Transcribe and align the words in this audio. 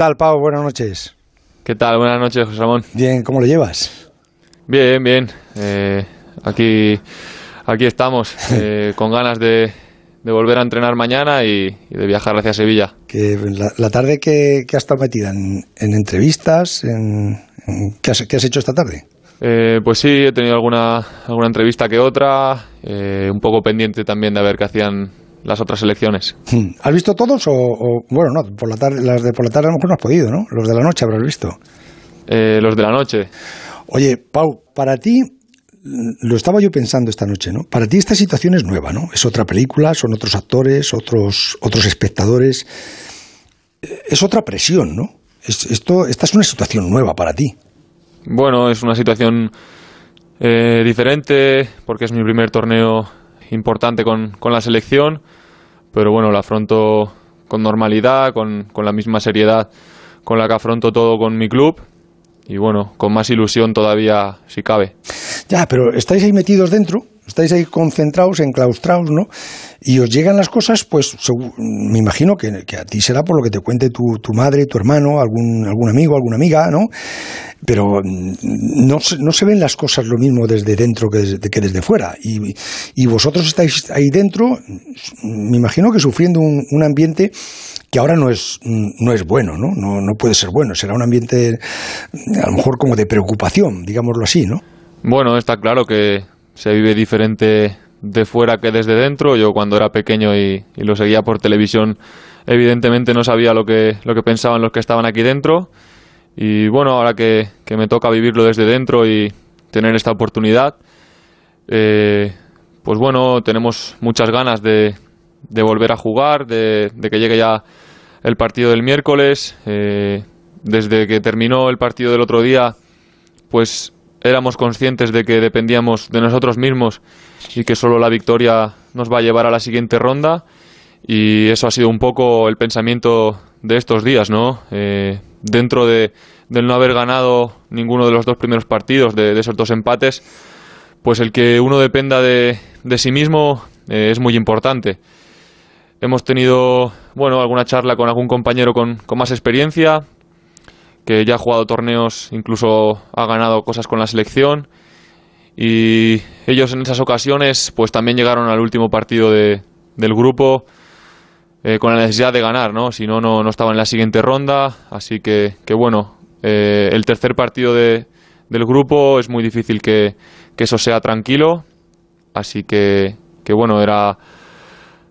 ¿Qué 0.00 0.04
tal, 0.06 0.16
Pau? 0.16 0.40
Buenas 0.40 0.62
noches. 0.62 1.14
¿Qué 1.62 1.74
tal? 1.74 1.98
Buenas 1.98 2.18
noches, 2.18 2.46
José 2.46 2.58
Ramón. 2.58 2.82
Bien, 2.94 3.22
¿cómo 3.22 3.38
lo 3.38 3.46
llevas? 3.46 4.10
Bien, 4.66 5.04
bien. 5.04 5.26
Eh, 5.56 6.02
aquí, 6.42 6.98
aquí 7.66 7.84
estamos, 7.84 8.34
eh, 8.54 8.94
con 8.96 9.12
ganas 9.12 9.38
de, 9.38 9.70
de, 10.24 10.32
volver 10.32 10.56
a 10.56 10.62
entrenar 10.62 10.96
mañana 10.96 11.44
y, 11.44 11.66
y, 11.90 11.98
de 11.98 12.06
viajar 12.06 12.34
hacia 12.34 12.54
Sevilla. 12.54 12.94
Que 13.06 13.36
la, 13.44 13.72
la 13.76 13.90
tarde 13.90 14.18
que, 14.18 14.62
que, 14.66 14.74
has 14.78 14.84
estado 14.84 15.02
metida 15.02 15.32
en, 15.32 15.64
en 15.76 15.92
entrevistas, 15.92 16.82
en, 16.82 17.36
en, 17.66 17.98
¿qué, 18.00 18.12
has, 18.12 18.26
¿qué, 18.26 18.36
has, 18.36 18.44
hecho 18.44 18.60
esta 18.60 18.72
tarde? 18.72 19.04
Eh, 19.42 19.80
pues 19.84 19.98
sí, 19.98 20.08
he 20.08 20.32
tenido 20.32 20.54
alguna, 20.54 21.04
alguna 21.26 21.46
entrevista 21.46 21.90
que 21.90 21.98
otra, 21.98 22.68
eh, 22.82 23.28
un 23.30 23.40
poco 23.40 23.60
pendiente 23.60 24.02
también 24.04 24.32
de 24.32 24.40
ver 24.40 24.56
qué 24.56 24.64
hacían 24.64 25.10
las 25.44 25.60
otras 25.60 25.82
elecciones. 25.82 26.36
Hmm. 26.50 26.72
¿Has 26.82 26.94
visto 26.94 27.14
todos 27.14 27.46
o, 27.46 27.52
o, 27.52 28.04
bueno, 28.10 28.30
no, 28.32 28.56
por 28.56 28.68
la 28.68 28.76
tarde, 28.76 29.02
las 29.02 29.22
de 29.22 29.32
por 29.32 29.44
la 29.44 29.50
tarde 29.50 29.68
a 29.68 29.70
lo 29.70 29.76
mejor 29.76 29.88
no 29.90 29.94
has 29.94 30.02
podido, 30.02 30.30
¿no? 30.30 30.46
Los 30.50 30.68
de 30.68 30.74
la 30.74 30.82
noche 30.82 31.04
habrás 31.04 31.22
visto. 31.22 31.58
Eh, 32.26 32.60
los 32.60 32.76
de 32.76 32.82
la 32.82 32.92
noche. 32.92 33.28
Oye, 33.88 34.16
Pau, 34.16 34.62
para 34.74 34.96
ti, 34.96 35.20
lo 35.82 36.36
estaba 36.36 36.60
yo 36.60 36.70
pensando 36.70 37.10
esta 37.10 37.26
noche, 37.26 37.52
¿no? 37.52 37.64
Para 37.68 37.86
ti 37.86 37.96
esta 37.96 38.14
situación 38.14 38.54
es 38.54 38.64
nueva, 38.64 38.92
¿no? 38.92 39.08
Es 39.12 39.24
otra 39.24 39.44
película, 39.44 39.94
son 39.94 40.12
otros 40.14 40.34
actores, 40.34 40.92
otros, 40.94 41.56
otros 41.60 41.86
espectadores. 41.86 42.66
Es 43.80 44.22
otra 44.22 44.42
presión, 44.42 44.94
¿no? 44.94 45.20
Es, 45.42 45.64
esto, 45.66 46.06
esta 46.06 46.26
es 46.26 46.34
una 46.34 46.44
situación 46.44 46.90
nueva 46.90 47.14
para 47.14 47.32
ti. 47.32 47.56
Bueno, 48.26 48.70
es 48.70 48.82
una 48.82 48.94
situación 48.94 49.50
eh, 50.38 50.82
diferente 50.84 51.68
porque 51.86 52.04
es 52.04 52.12
mi 52.12 52.22
primer 52.22 52.50
torneo 52.50 53.08
importante 53.50 54.04
con, 54.04 54.32
con, 54.38 54.52
la 54.52 54.60
selección, 54.60 55.20
pero 55.92 56.12
bueno, 56.12 56.30
lo 56.30 56.38
afronto 56.38 57.12
con 57.48 57.62
normalidad, 57.62 58.32
con, 58.32 58.64
con 58.72 58.84
la 58.84 58.92
misma 58.92 59.20
seriedad 59.20 59.68
con 60.24 60.38
la 60.38 60.48
que 60.48 60.54
afronto 60.54 60.92
todo 60.92 61.18
con 61.18 61.36
mi 61.36 61.48
club 61.48 61.80
y 62.46 62.56
bueno, 62.56 62.92
con 62.96 63.12
más 63.12 63.30
ilusión 63.30 63.72
todavía 63.72 64.38
si 64.46 64.62
cabe. 64.62 64.96
Ya, 65.48 65.66
pero 65.66 65.92
estáis 65.94 66.24
ahí 66.24 66.32
metidos 66.32 66.70
dentro, 66.70 67.00
estáis 67.30 67.52
ahí 67.52 67.64
concentrados, 67.64 68.40
enclaustrados, 68.40 69.10
¿no? 69.10 69.28
Y 69.80 69.98
os 69.98 70.10
llegan 70.10 70.36
las 70.36 70.48
cosas, 70.48 70.84
pues 70.84 71.16
me 71.56 71.98
imagino 71.98 72.36
que, 72.36 72.48
a 72.76 72.84
ti 72.84 73.00
será 73.00 73.22
por 73.22 73.36
lo 73.36 73.42
que 73.42 73.50
te 73.50 73.60
cuente 73.60 73.90
tu, 73.90 74.18
tu, 74.20 74.32
madre, 74.34 74.66
tu 74.66 74.78
hermano, 74.78 75.20
algún, 75.20 75.66
algún 75.66 75.88
amigo, 75.88 76.14
alguna 76.14 76.36
amiga, 76.36 76.70
¿no? 76.70 76.88
Pero 77.64 78.00
no 78.02 79.00
se, 79.00 79.16
no 79.18 79.32
se 79.32 79.44
ven 79.44 79.60
las 79.60 79.76
cosas 79.76 80.06
lo 80.06 80.18
mismo 80.18 80.46
desde 80.46 80.76
dentro 80.76 81.08
que 81.08 81.18
desde, 81.18 81.50
que 81.50 81.60
desde 81.60 81.82
fuera. 81.82 82.14
Y, 82.22 82.54
y 82.94 83.06
vosotros 83.06 83.46
estáis 83.46 83.90
ahí 83.90 84.10
dentro, 84.10 84.58
me 85.22 85.56
imagino 85.56 85.90
que 85.90 85.98
sufriendo 85.98 86.40
un, 86.40 86.64
un 86.70 86.82
ambiente 86.82 87.30
que 87.90 87.98
ahora 87.98 88.14
no 88.14 88.30
es, 88.30 88.60
no 88.64 89.12
es 89.12 89.24
bueno, 89.24 89.58
¿no? 89.58 89.72
¿no? 89.74 90.00
No 90.00 90.14
puede 90.14 90.34
ser 90.34 90.50
bueno, 90.50 90.74
será 90.74 90.94
un 90.94 91.02
ambiente 91.02 91.58
a 92.42 92.46
lo 92.46 92.56
mejor 92.56 92.78
como 92.78 92.94
de 92.94 93.06
preocupación, 93.06 93.82
digámoslo 93.84 94.24
así, 94.24 94.46
¿no? 94.46 94.60
Bueno, 95.02 95.36
está 95.36 95.56
claro 95.56 95.84
que 95.86 96.20
se 96.54 96.72
vive 96.72 96.94
diferente 96.94 97.76
de 98.02 98.24
fuera 98.24 98.58
que 98.58 98.70
desde 98.70 98.94
dentro. 98.94 99.36
Yo 99.36 99.52
cuando 99.52 99.76
era 99.76 99.90
pequeño 99.90 100.34
y, 100.34 100.64
y, 100.76 100.84
lo 100.84 100.96
seguía 100.96 101.22
por 101.22 101.38
televisión, 101.38 101.98
evidentemente 102.46 103.14
no 103.14 103.24
sabía 103.24 103.52
lo 103.52 103.64
que, 103.64 103.98
lo 104.04 104.14
que 104.14 104.22
pensaban 104.22 104.62
los 104.62 104.72
que 104.72 104.80
estaban 104.80 105.06
aquí 105.06 105.22
dentro. 105.22 105.70
Y 106.36 106.68
bueno, 106.68 106.92
ahora 106.92 107.14
que, 107.14 107.48
que 107.64 107.76
me 107.76 107.88
toca 107.88 108.10
vivirlo 108.10 108.44
desde 108.44 108.64
dentro 108.64 109.06
y 109.06 109.32
tener 109.70 109.94
esta 109.94 110.10
oportunidad, 110.10 110.76
eh, 111.68 112.32
pues 112.82 112.98
bueno, 112.98 113.42
tenemos 113.42 113.96
muchas 114.00 114.30
ganas 114.30 114.62
de, 114.62 114.94
de 115.48 115.62
volver 115.62 115.92
a 115.92 115.96
jugar, 115.96 116.46
de, 116.46 116.90
que 117.10 117.18
llegue 117.18 117.36
ya 117.36 117.62
el 118.22 118.36
partido 118.36 118.70
del 118.70 118.82
miércoles. 118.82 119.58
Eh, 119.66 120.24
desde 120.62 121.06
que 121.06 121.20
terminó 121.20 121.70
el 121.70 121.78
partido 121.78 122.12
del 122.12 122.20
otro 122.20 122.42
día, 122.42 122.74
pues 123.50 123.94
éramos 124.22 124.56
conscientes 124.56 125.12
de 125.12 125.24
que 125.24 125.40
dependíamos 125.40 126.10
de 126.10 126.20
nosotros 126.20 126.58
mismos 126.58 127.00
y 127.54 127.64
que 127.64 127.76
solo 127.76 127.98
la 127.98 128.08
victoria 128.08 128.74
nos 128.94 129.10
va 129.10 129.18
a 129.18 129.22
llevar 129.22 129.46
a 129.46 129.50
la 129.50 129.60
siguiente 129.60 129.98
ronda. 129.98 130.44
Y 131.06 131.48
eso 131.48 131.66
ha 131.66 131.70
sido 131.70 131.88
un 131.88 131.98
poco 131.98 132.48
el 132.48 132.56
pensamiento 132.56 133.40
de 133.62 133.76
estos 133.76 134.04
días, 134.04 134.30
¿no? 134.30 134.60
Eh, 134.70 135.20
dentro 135.42 135.86
de, 135.86 136.12
del 136.48 136.66
no 136.66 136.74
haber 136.74 136.92
ganado 136.92 137.56
ninguno 137.70 138.06
de 138.06 138.12
los 138.12 138.26
dos 138.26 138.36
primeros 138.36 138.66
partidos, 138.66 139.14
de, 139.14 139.38
esos 139.38 139.56
dos 139.56 139.70
empates, 139.70 140.22
pues 141.02 141.20
el 141.20 141.32
que 141.32 141.60
uno 141.60 141.78
dependa 141.78 142.20
de, 142.20 142.58
de 142.84 142.98
sí 142.98 143.12
mismo 143.12 143.64
eh, 143.88 144.10
es 144.10 144.20
muy 144.20 144.36
importante. 144.36 144.98
Hemos 146.02 146.24
tenido, 146.24 146.92
bueno, 147.14 147.40
alguna 147.40 147.64
charla 147.64 147.96
con 147.96 148.08
algún 148.08 148.28
compañero 148.28 148.72
con, 148.72 148.96
con 148.96 149.18
más 149.18 149.30
experiencia, 149.30 150.02
que 151.04 151.24
ya 151.24 151.34
ha 151.34 151.38
jugado 151.38 151.66
torneos, 151.66 152.28
incluso 152.32 153.02
ha 153.14 153.26
ganado 153.26 153.62
cosas 153.62 153.86
con 153.86 153.98
la 153.98 154.06
selección. 154.06 154.68
Y 155.56 156.22
ellos 156.46 156.72
en 156.72 156.82
esas 156.82 157.00
ocasiones, 157.00 157.72
pues 157.74 157.92
también 157.92 158.16
llegaron 158.16 158.48
al 158.48 158.60
último 158.60 158.88
partido 158.88 159.30
de, 159.30 159.62
del 159.96 160.14
grupo 160.14 160.64
eh, 161.62 161.78
con 161.78 161.94
la 161.94 162.00
necesidad 162.00 162.32
de 162.32 162.40
ganar, 162.40 162.72
¿no? 162.72 162.92
Si 162.92 163.06
no, 163.06 163.20
no, 163.20 163.42
no 163.42 163.50
estaba 163.50 163.70
en 163.70 163.76
la 163.76 163.84
siguiente 163.84 164.22
ronda. 164.22 164.76
Así 164.90 165.20
que, 165.20 165.56
que 165.66 165.74
bueno, 165.74 166.14
eh, 166.42 166.88
el 166.92 167.04
tercer 167.04 167.34
partido 167.34 167.74
de, 167.74 168.06
del 168.48 168.64
grupo 168.64 169.18
es 169.18 169.28
muy 169.28 169.42
difícil 169.42 169.82
que, 169.82 170.16
que 170.56 170.64
eso 170.64 170.78
sea 170.78 171.00
tranquilo. 171.00 171.64
Así 172.32 172.62
que, 172.62 173.16
que 173.44 173.52
bueno, 173.52 173.82
era 173.82 174.16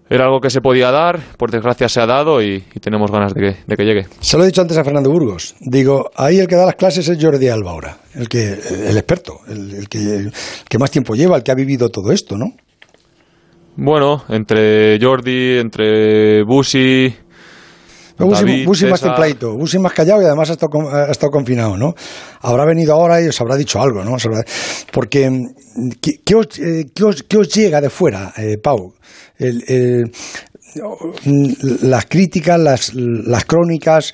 era 0.09 0.25
algo 0.25 0.39
que 0.39 0.49
se 0.49 0.59
podía 0.59 0.91
dar, 0.91 1.19
por 1.37 1.51
desgracia 1.51 1.87
se 1.87 2.01
ha 2.01 2.07
dado 2.07 2.41
y, 2.41 2.63
y 2.73 2.79
tenemos 2.79 3.11
ganas 3.11 3.33
de 3.33 3.41
que, 3.41 3.57
de 3.67 3.75
que, 3.75 3.83
llegue. 3.83 4.07
Se 4.19 4.37
lo 4.37 4.43
he 4.43 4.47
dicho 4.47 4.61
antes 4.61 4.77
a 4.77 4.83
Fernando 4.83 5.11
Burgos. 5.11 5.55
Digo, 5.59 6.09
ahí 6.15 6.39
el 6.39 6.47
que 6.47 6.55
da 6.55 6.65
las 6.65 6.75
clases 6.75 7.07
es 7.07 7.23
Jordi 7.23 7.47
Alba 7.47 7.71
ahora, 7.71 7.97
el, 8.15 8.27
que, 8.27 8.53
el 8.53 8.97
experto, 8.97 9.39
el, 9.47 9.75
el, 9.75 9.89
que, 9.89 9.99
el 9.99 10.33
que 10.67 10.77
más 10.79 10.89
tiempo 10.89 11.13
lleva, 11.13 11.37
el 11.37 11.43
que 11.43 11.51
ha 11.51 11.55
vivido 11.55 11.89
todo 11.89 12.11
esto, 12.11 12.37
¿no? 12.37 12.47
Bueno, 13.75 14.23
entre 14.29 14.97
Jordi, 14.99 15.59
entre 15.59 16.43
Busi... 16.43 17.13
Busi, 18.17 18.65
Busi 18.65 18.85
más 18.85 18.99
templadito, 18.99 19.55
Busi 19.55 19.79
más 19.79 19.93
callado 19.93 20.21
y 20.21 20.25
además 20.25 20.49
ha 20.49 20.53
estado, 20.53 20.89
ha 20.91 21.09
estado, 21.09 21.31
confinado, 21.31 21.77
¿no? 21.77 21.93
Habrá 22.41 22.65
venido 22.65 22.93
ahora 22.93 23.21
y 23.21 23.29
os 23.29 23.39
habrá 23.39 23.55
dicho 23.55 23.81
algo, 23.81 24.03
¿no? 24.03 24.17
Porque, 24.91 25.29
¿qué, 26.01 26.19
qué, 26.25 26.35
os, 26.35 26.59
eh, 26.59 26.87
qué 26.93 27.03
os, 27.05 27.23
qué 27.23 27.37
os 27.37 27.47
llega 27.47 27.79
de 27.79 27.89
fuera, 27.89 28.33
eh, 28.35 28.57
Pau? 28.61 28.93
El, 29.39 29.63
el, 29.67 30.11
las 31.81 32.05
críticas, 32.05 32.59
las, 32.59 32.94
las 32.94 33.45
crónicas. 33.45 34.13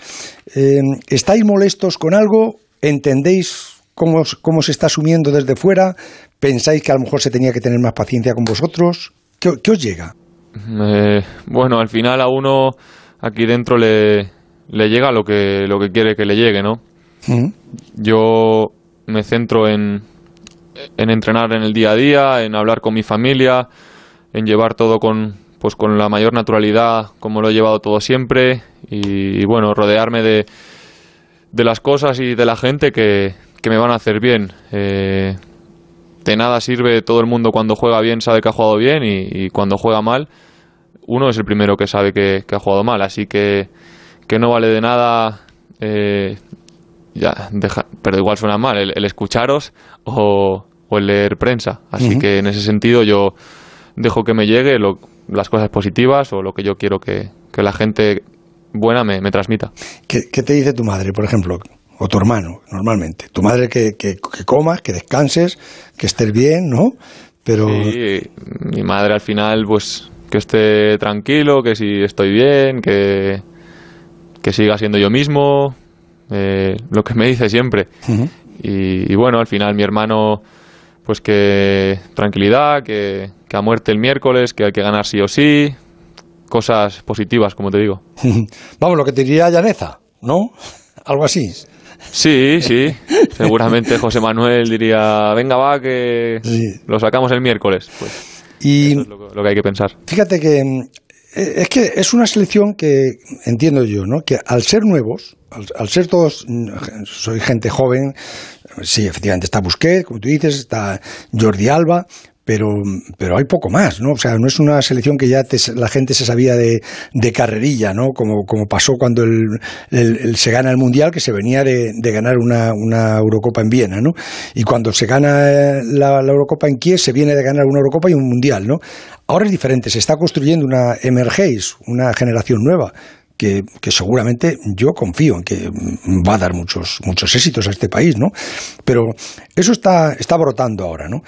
Eh, 0.55 0.79
¿Estáis 1.09 1.43
molestos 1.43 1.97
con 1.97 2.13
algo? 2.13 2.55
¿Entendéis 2.81 3.81
cómo, 3.93 4.23
cómo 4.41 4.61
se 4.61 4.71
está 4.71 4.85
asumiendo 4.85 5.31
desde 5.31 5.55
fuera? 5.55 5.95
¿Pensáis 6.39 6.81
que 6.81 6.91
a 6.91 6.95
lo 6.95 7.01
mejor 7.01 7.21
se 7.21 7.31
tenía 7.31 7.51
que 7.51 7.59
tener 7.59 7.79
más 7.79 7.93
paciencia 7.93 8.33
con 8.33 8.45
vosotros? 8.45 9.13
¿Qué, 9.39 9.51
qué 9.61 9.71
os 9.71 9.81
llega? 9.81 10.15
Eh, 10.55 11.21
bueno, 11.47 11.79
al 11.79 11.89
final 11.89 12.21
a 12.21 12.27
uno 12.29 12.71
aquí 13.19 13.45
dentro 13.45 13.77
le, 13.77 14.31
le 14.69 14.89
llega 14.89 15.11
lo 15.11 15.23
que, 15.23 15.65
lo 15.67 15.79
que 15.79 15.89
quiere 15.89 16.15
que 16.15 16.25
le 16.25 16.35
llegue, 16.35 16.61
¿no? 16.61 16.75
¿Mm? 17.27 17.49
Yo 17.95 18.67
me 19.07 19.23
centro 19.23 19.67
en, 19.67 20.01
en 20.97 21.09
entrenar 21.09 21.53
en 21.53 21.63
el 21.63 21.73
día 21.73 21.91
a 21.91 21.95
día, 21.95 22.43
en 22.43 22.55
hablar 22.55 22.79
con 22.81 22.93
mi 22.93 23.03
familia, 23.03 23.67
en 24.35 24.45
llevar 24.45 24.73
todo 24.73 24.99
con, 24.99 25.35
pues 25.59 25.75
con 25.75 25.97
la 25.97 26.09
mayor 26.09 26.33
naturalidad, 26.33 27.07
como 27.19 27.41
lo 27.41 27.49
he 27.49 27.53
llevado 27.53 27.79
todo 27.79 28.01
siempre, 28.01 28.63
y, 28.89 29.41
y 29.41 29.45
bueno, 29.45 29.73
rodearme 29.73 30.21
de, 30.21 30.45
de, 31.53 31.63
las 31.63 31.79
cosas 31.79 32.19
y 32.19 32.35
de 32.35 32.45
la 32.45 32.57
gente 32.57 32.91
que, 32.91 33.33
que 33.61 33.69
me 33.69 33.77
van 33.77 33.91
a 33.91 33.95
hacer 33.95 34.19
bien. 34.19 34.51
Eh, 34.73 35.37
de 36.25 36.35
nada 36.35 36.59
sirve 36.59 37.01
todo 37.01 37.21
el 37.21 37.27
mundo 37.27 37.51
cuando 37.51 37.75
juega 37.75 38.01
bien, 38.01 38.19
sabe 38.19 38.41
que 38.41 38.49
ha 38.49 38.51
jugado 38.51 38.75
bien, 38.75 39.03
y, 39.03 39.45
y 39.45 39.49
cuando 39.51 39.77
juega 39.77 40.01
mal, 40.01 40.27
uno 41.07 41.29
es 41.29 41.37
el 41.37 41.45
primero 41.45 41.77
que 41.77 41.87
sabe 41.87 42.11
que, 42.11 42.43
que, 42.45 42.55
ha 42.55 42.59
jugado 42.59 42.83
mal, 42.83 43.01
así 43.01 43.25
que, 43.27 43.69
que 44.27 44.37
no 44.37 44.49
vale 44.49 44.67
de 44.67 44.81
nada. 44.81 45.45
Eh, 45.79 46.35
ya, 47.13 47.47
deja, 47.53 47.85
pero 48.01 48.17
igual 48.17 48.35
suena 48.35 48.57
mal 48.57 48.77
el, 48.77 48.91
el 48.93 49.05
escucharos 49.05 49.71
o, 50.03 50.65
o, 50.89 50.97
el 50.97 51.07
leer 51.07 51.37
prensa. 51.37 51.79
Así 51.89 52.09
uh 52.09 52.11
-huh. 52.17 52.21
que 52.21 52.39
en 52.39 52.47
ese 52.47 52.59
sentido 52.59 53.03
yo 53.03 53.35
dejo 53.95 54.23
que 54.23 54.33
me 54.33 54.45
llegue 54.45 54.77
lo, 54.79 54.99
las 55.27 55.49
cosas 55.49 55.69
positivas 55.69 56.31
o 56.33 56.41
lo 56.41 56.53
que 56.53 56.63
yo 56.63 56.75
quiero 56.75 56.99
que, 56.99 57.29
que 57.51 57.63
la 57.63 57.71
gente 57.71 58.23
buena 58.73 59.03
me, 59.03 59.21
me 59.21 59.31
transmita. 59.31 59.71
¿Qué, 60.07 60.23
¿Qué, 60.31 60.43
te 60.43 60.53
dice 60.53 60.73
tu 60.73 60.83
madre, 60.83 61.11
por 61.13 61.25
ejemplo? 61.25 61.57
O 61.97 62.07
tu 62.07 62.17
hermano, 62.17 62.61
normalmente. 62.71 63.27
Tu 63.31 63.41
madre 63.41 63.69
que, 63.69 63.95
que, 63.97 64.15
que 64.15 64.43
comas, 64.45 64.81
que 64.81 64.91
descanses, 64.91 65.57
que 65.97 66.07
estés 66.07 66.31
bien, 66.31 66.69
¿no? 66.69 66.91
Pero... 67.43 67.67
Sí, 67.67 68.21
mi 68.59 68.83
madre 68.83 69.13
al 69.13 69.21
final, 69.21 69.63
pues, 69.65 70.09
que 70.29 70.39
esté 70.39 70.97
tranquilo, 70.97 71.63
que 71.63 71.75
si 71.75 72.03
estoy 72.03 72.33
bien, 72.33 72.81
que, 72.81 73.41
que 74.41 74.51
siga 74.51 74.77
siendo 74.77 74.97
yo 74.97 75.09
mismo, 75.09 75.73
eh, 76.31 76.75
lo 76.91 77.03
que 77.03 77.13
me 77.13 77.27
dice 77.27 77.47
siempre. 77.47 77.87
Uh 78.09 78.11
-huh. 78.11 78.29
y, 78.63 79.13
y 79.13 79.15
bueno, 79.15 79.39
al 79.39 79.47
final 79.47 79.73
mi 79.75 79.83
hermano 79.83 80.41
pues 81.05 81.21
que 81.21 81.99
tranquilidad, 82.15 82.83
que, 82.83 83.29
que, 83.47 83.57
a 83.57 83.61
muerte 83.61 83.91
el 83.91 83.99
miércoles, 83.99 84.53
que 84.53 84.65
hay 84.65 84.71
que 84.71 84.81
ganar 84.81 85.05
sí 85.05 85.21
o 85.21 85.27
sí, 85.27 85.73
cosas 86.49 87.01
positivas, 87.03 87.55
como 87.55 87.69
te 87.69 87.79
digo. 87.79 88.01
Vamos, 88.79 88.97
lo 88.97 89.05
que 89.05 89.11
te 89.11 89.23
diría 89.23 89.49
Llaneza, 89.49 89.99
¿no? 90.21 90.51
Algo 91.05 91.23
así. 91.23 91.51
Sí, 92.11 92.59
sí. 92.61 92.87
Seguramente 93.31 93.97
José 93.97 94.19
Manuel 94.19 94.69
diría, 94.69 95.33
venga 95.33 95.55
va, 95.55 95.79
que 95.79 96.39
lo 96.87 96.99
sacamos 96.99 97.31
el 97.31 97.41
miércoles. 97.41 97.89
Pues 97.99 98.43
y 98.59 98.91
eso 98.91 99.01
es 99.01 99.07
lo, 99.07 99.43
que 99.43 99.49
hay 99.49 99.55
que 99.55 99.61
pensar. 99.61 99.91
Fíjate 100.07 100.39
que 100.39 100.59
eh, 100.59 101.53
es 101.57 101.69
que 101.69 101.91
es 101.95 102.13
una 102.13 102.25
selección 102.25 102.73
que 102.73 103.17
entiendo 103.45 103.83
yo, 103.83 104.05
¿no? 104.05 104.21
Que 104.21 104.37
al 104.45 104.63
ser 104.63 104.83
nuevos, 104.83 105.37
al, 105.51 105.89
ser 105.89 106.07
todos, 106.07 106.45
soy 107.05 107.39
gente 107.39 107.69
joven, 107.69 108.13
sí, 108.81 109.07
efectivamente 109.07 109.45
está 109.45 109.59
Busquets, 109.59 110.05
como 110.05 110.19
tú 110.19 110.29
dices, 110.29 110.55
está 110.55 110.99
Jordi 111.31 111.67
Alba, 111.69 112.05
pero, 112.45 112.67
pero 113.17 113.37
hay 113.37 113.45
poco 113.45 113.69
más, 113.69 113.99
¿no? 113.99 114.11
O 114.11 114.17
sea, 114.17 114.37
no 114.37 114.47
es 114.47 114.59
una 114.59 114.79
selección 114.83 115.17
que 115.17 115.27
ya 115.27 115.43
la 115.75 115.87
gente 115.87 116.13
se 116.13 116.25
sabía 116.25 116.55
de, 116.55 116.81
de 117.13 117.31
carrerilla, 117.33 117.93
¿no? 117.93 118.09
Como, 118.13 118.45
como 118.45 118.67
pasó 118.67 118.93
cuando 118.99 119.23
el, 119.23 120.35
se 120.35 120.51
gana 120.51 120.69
el 120.69 120.77
Mundial, 120.77 121.09
que 121.09 121.19
se 121.19 121.31
venía 121.31 121.63
de, 121.63 121.91
de 121.99 122.11
ganar 122.11 122.37
una, 122.37 122.71
una, 122.73 123.17
Eurocopa 123.17 123.61
en 123.61 123.69
Viena, 123.69 123.99
¿no? 123.99 124.11
Y 124.53 124.63
cuando 124.63 124.93
se 124.93 125.07
gana 125.07 125.49
eh, 125.49 125.81
la, 125.83 126.21
la, 126.21 126.31
Eurocopa 126.31 126.67
en 126.67 126.77
Kiev, 126.77 126.99
se 126.99 127.11
viene 127.11 127.35
de 127.35 127.43
ganar 127.43 127.65
una 127.65 127.79
Eurocopa 127.79 128.11
y 128.11 128.13
un 128.13 128.29
Mundial, 128.29 128.67
¿no? 128.67 128.77
Ahora 129.27 129.45
es 129.45 129.51
diferente, 129.51 129.89
se 129.89 129.97
está 129.97 130.15
construyendo 130.15 130.65
una 130.65 130.95
emergéis, 131.01 131.75
una 131.87 132.13
generación 132.13 132.59
nueva 132.63 132.93
que, 133.37 133.63
seguramente 133.89 134.57
yo 134.75 134.93
confío 134.93 135.35
en 135.35 135.43
que 135.43 135.69
va 136.27 136.35
a 136.35 136.37
dar 136.37 136.53
muchos, 136.53 136.99
muchos 137.05 137.35
éxitos 137.35 137.67
a 137.67 137.71
este 137.71 137.89
país, 137.89 138.17
¿no? 138.17 138.31
Pero 138.83 139.13
eso 139.55 139.71
está, 139.71 140.13
está 140.13 140.37
brotando 140.37 140.83
ahora, 140.83 141.07
¿no? 141.09 141.21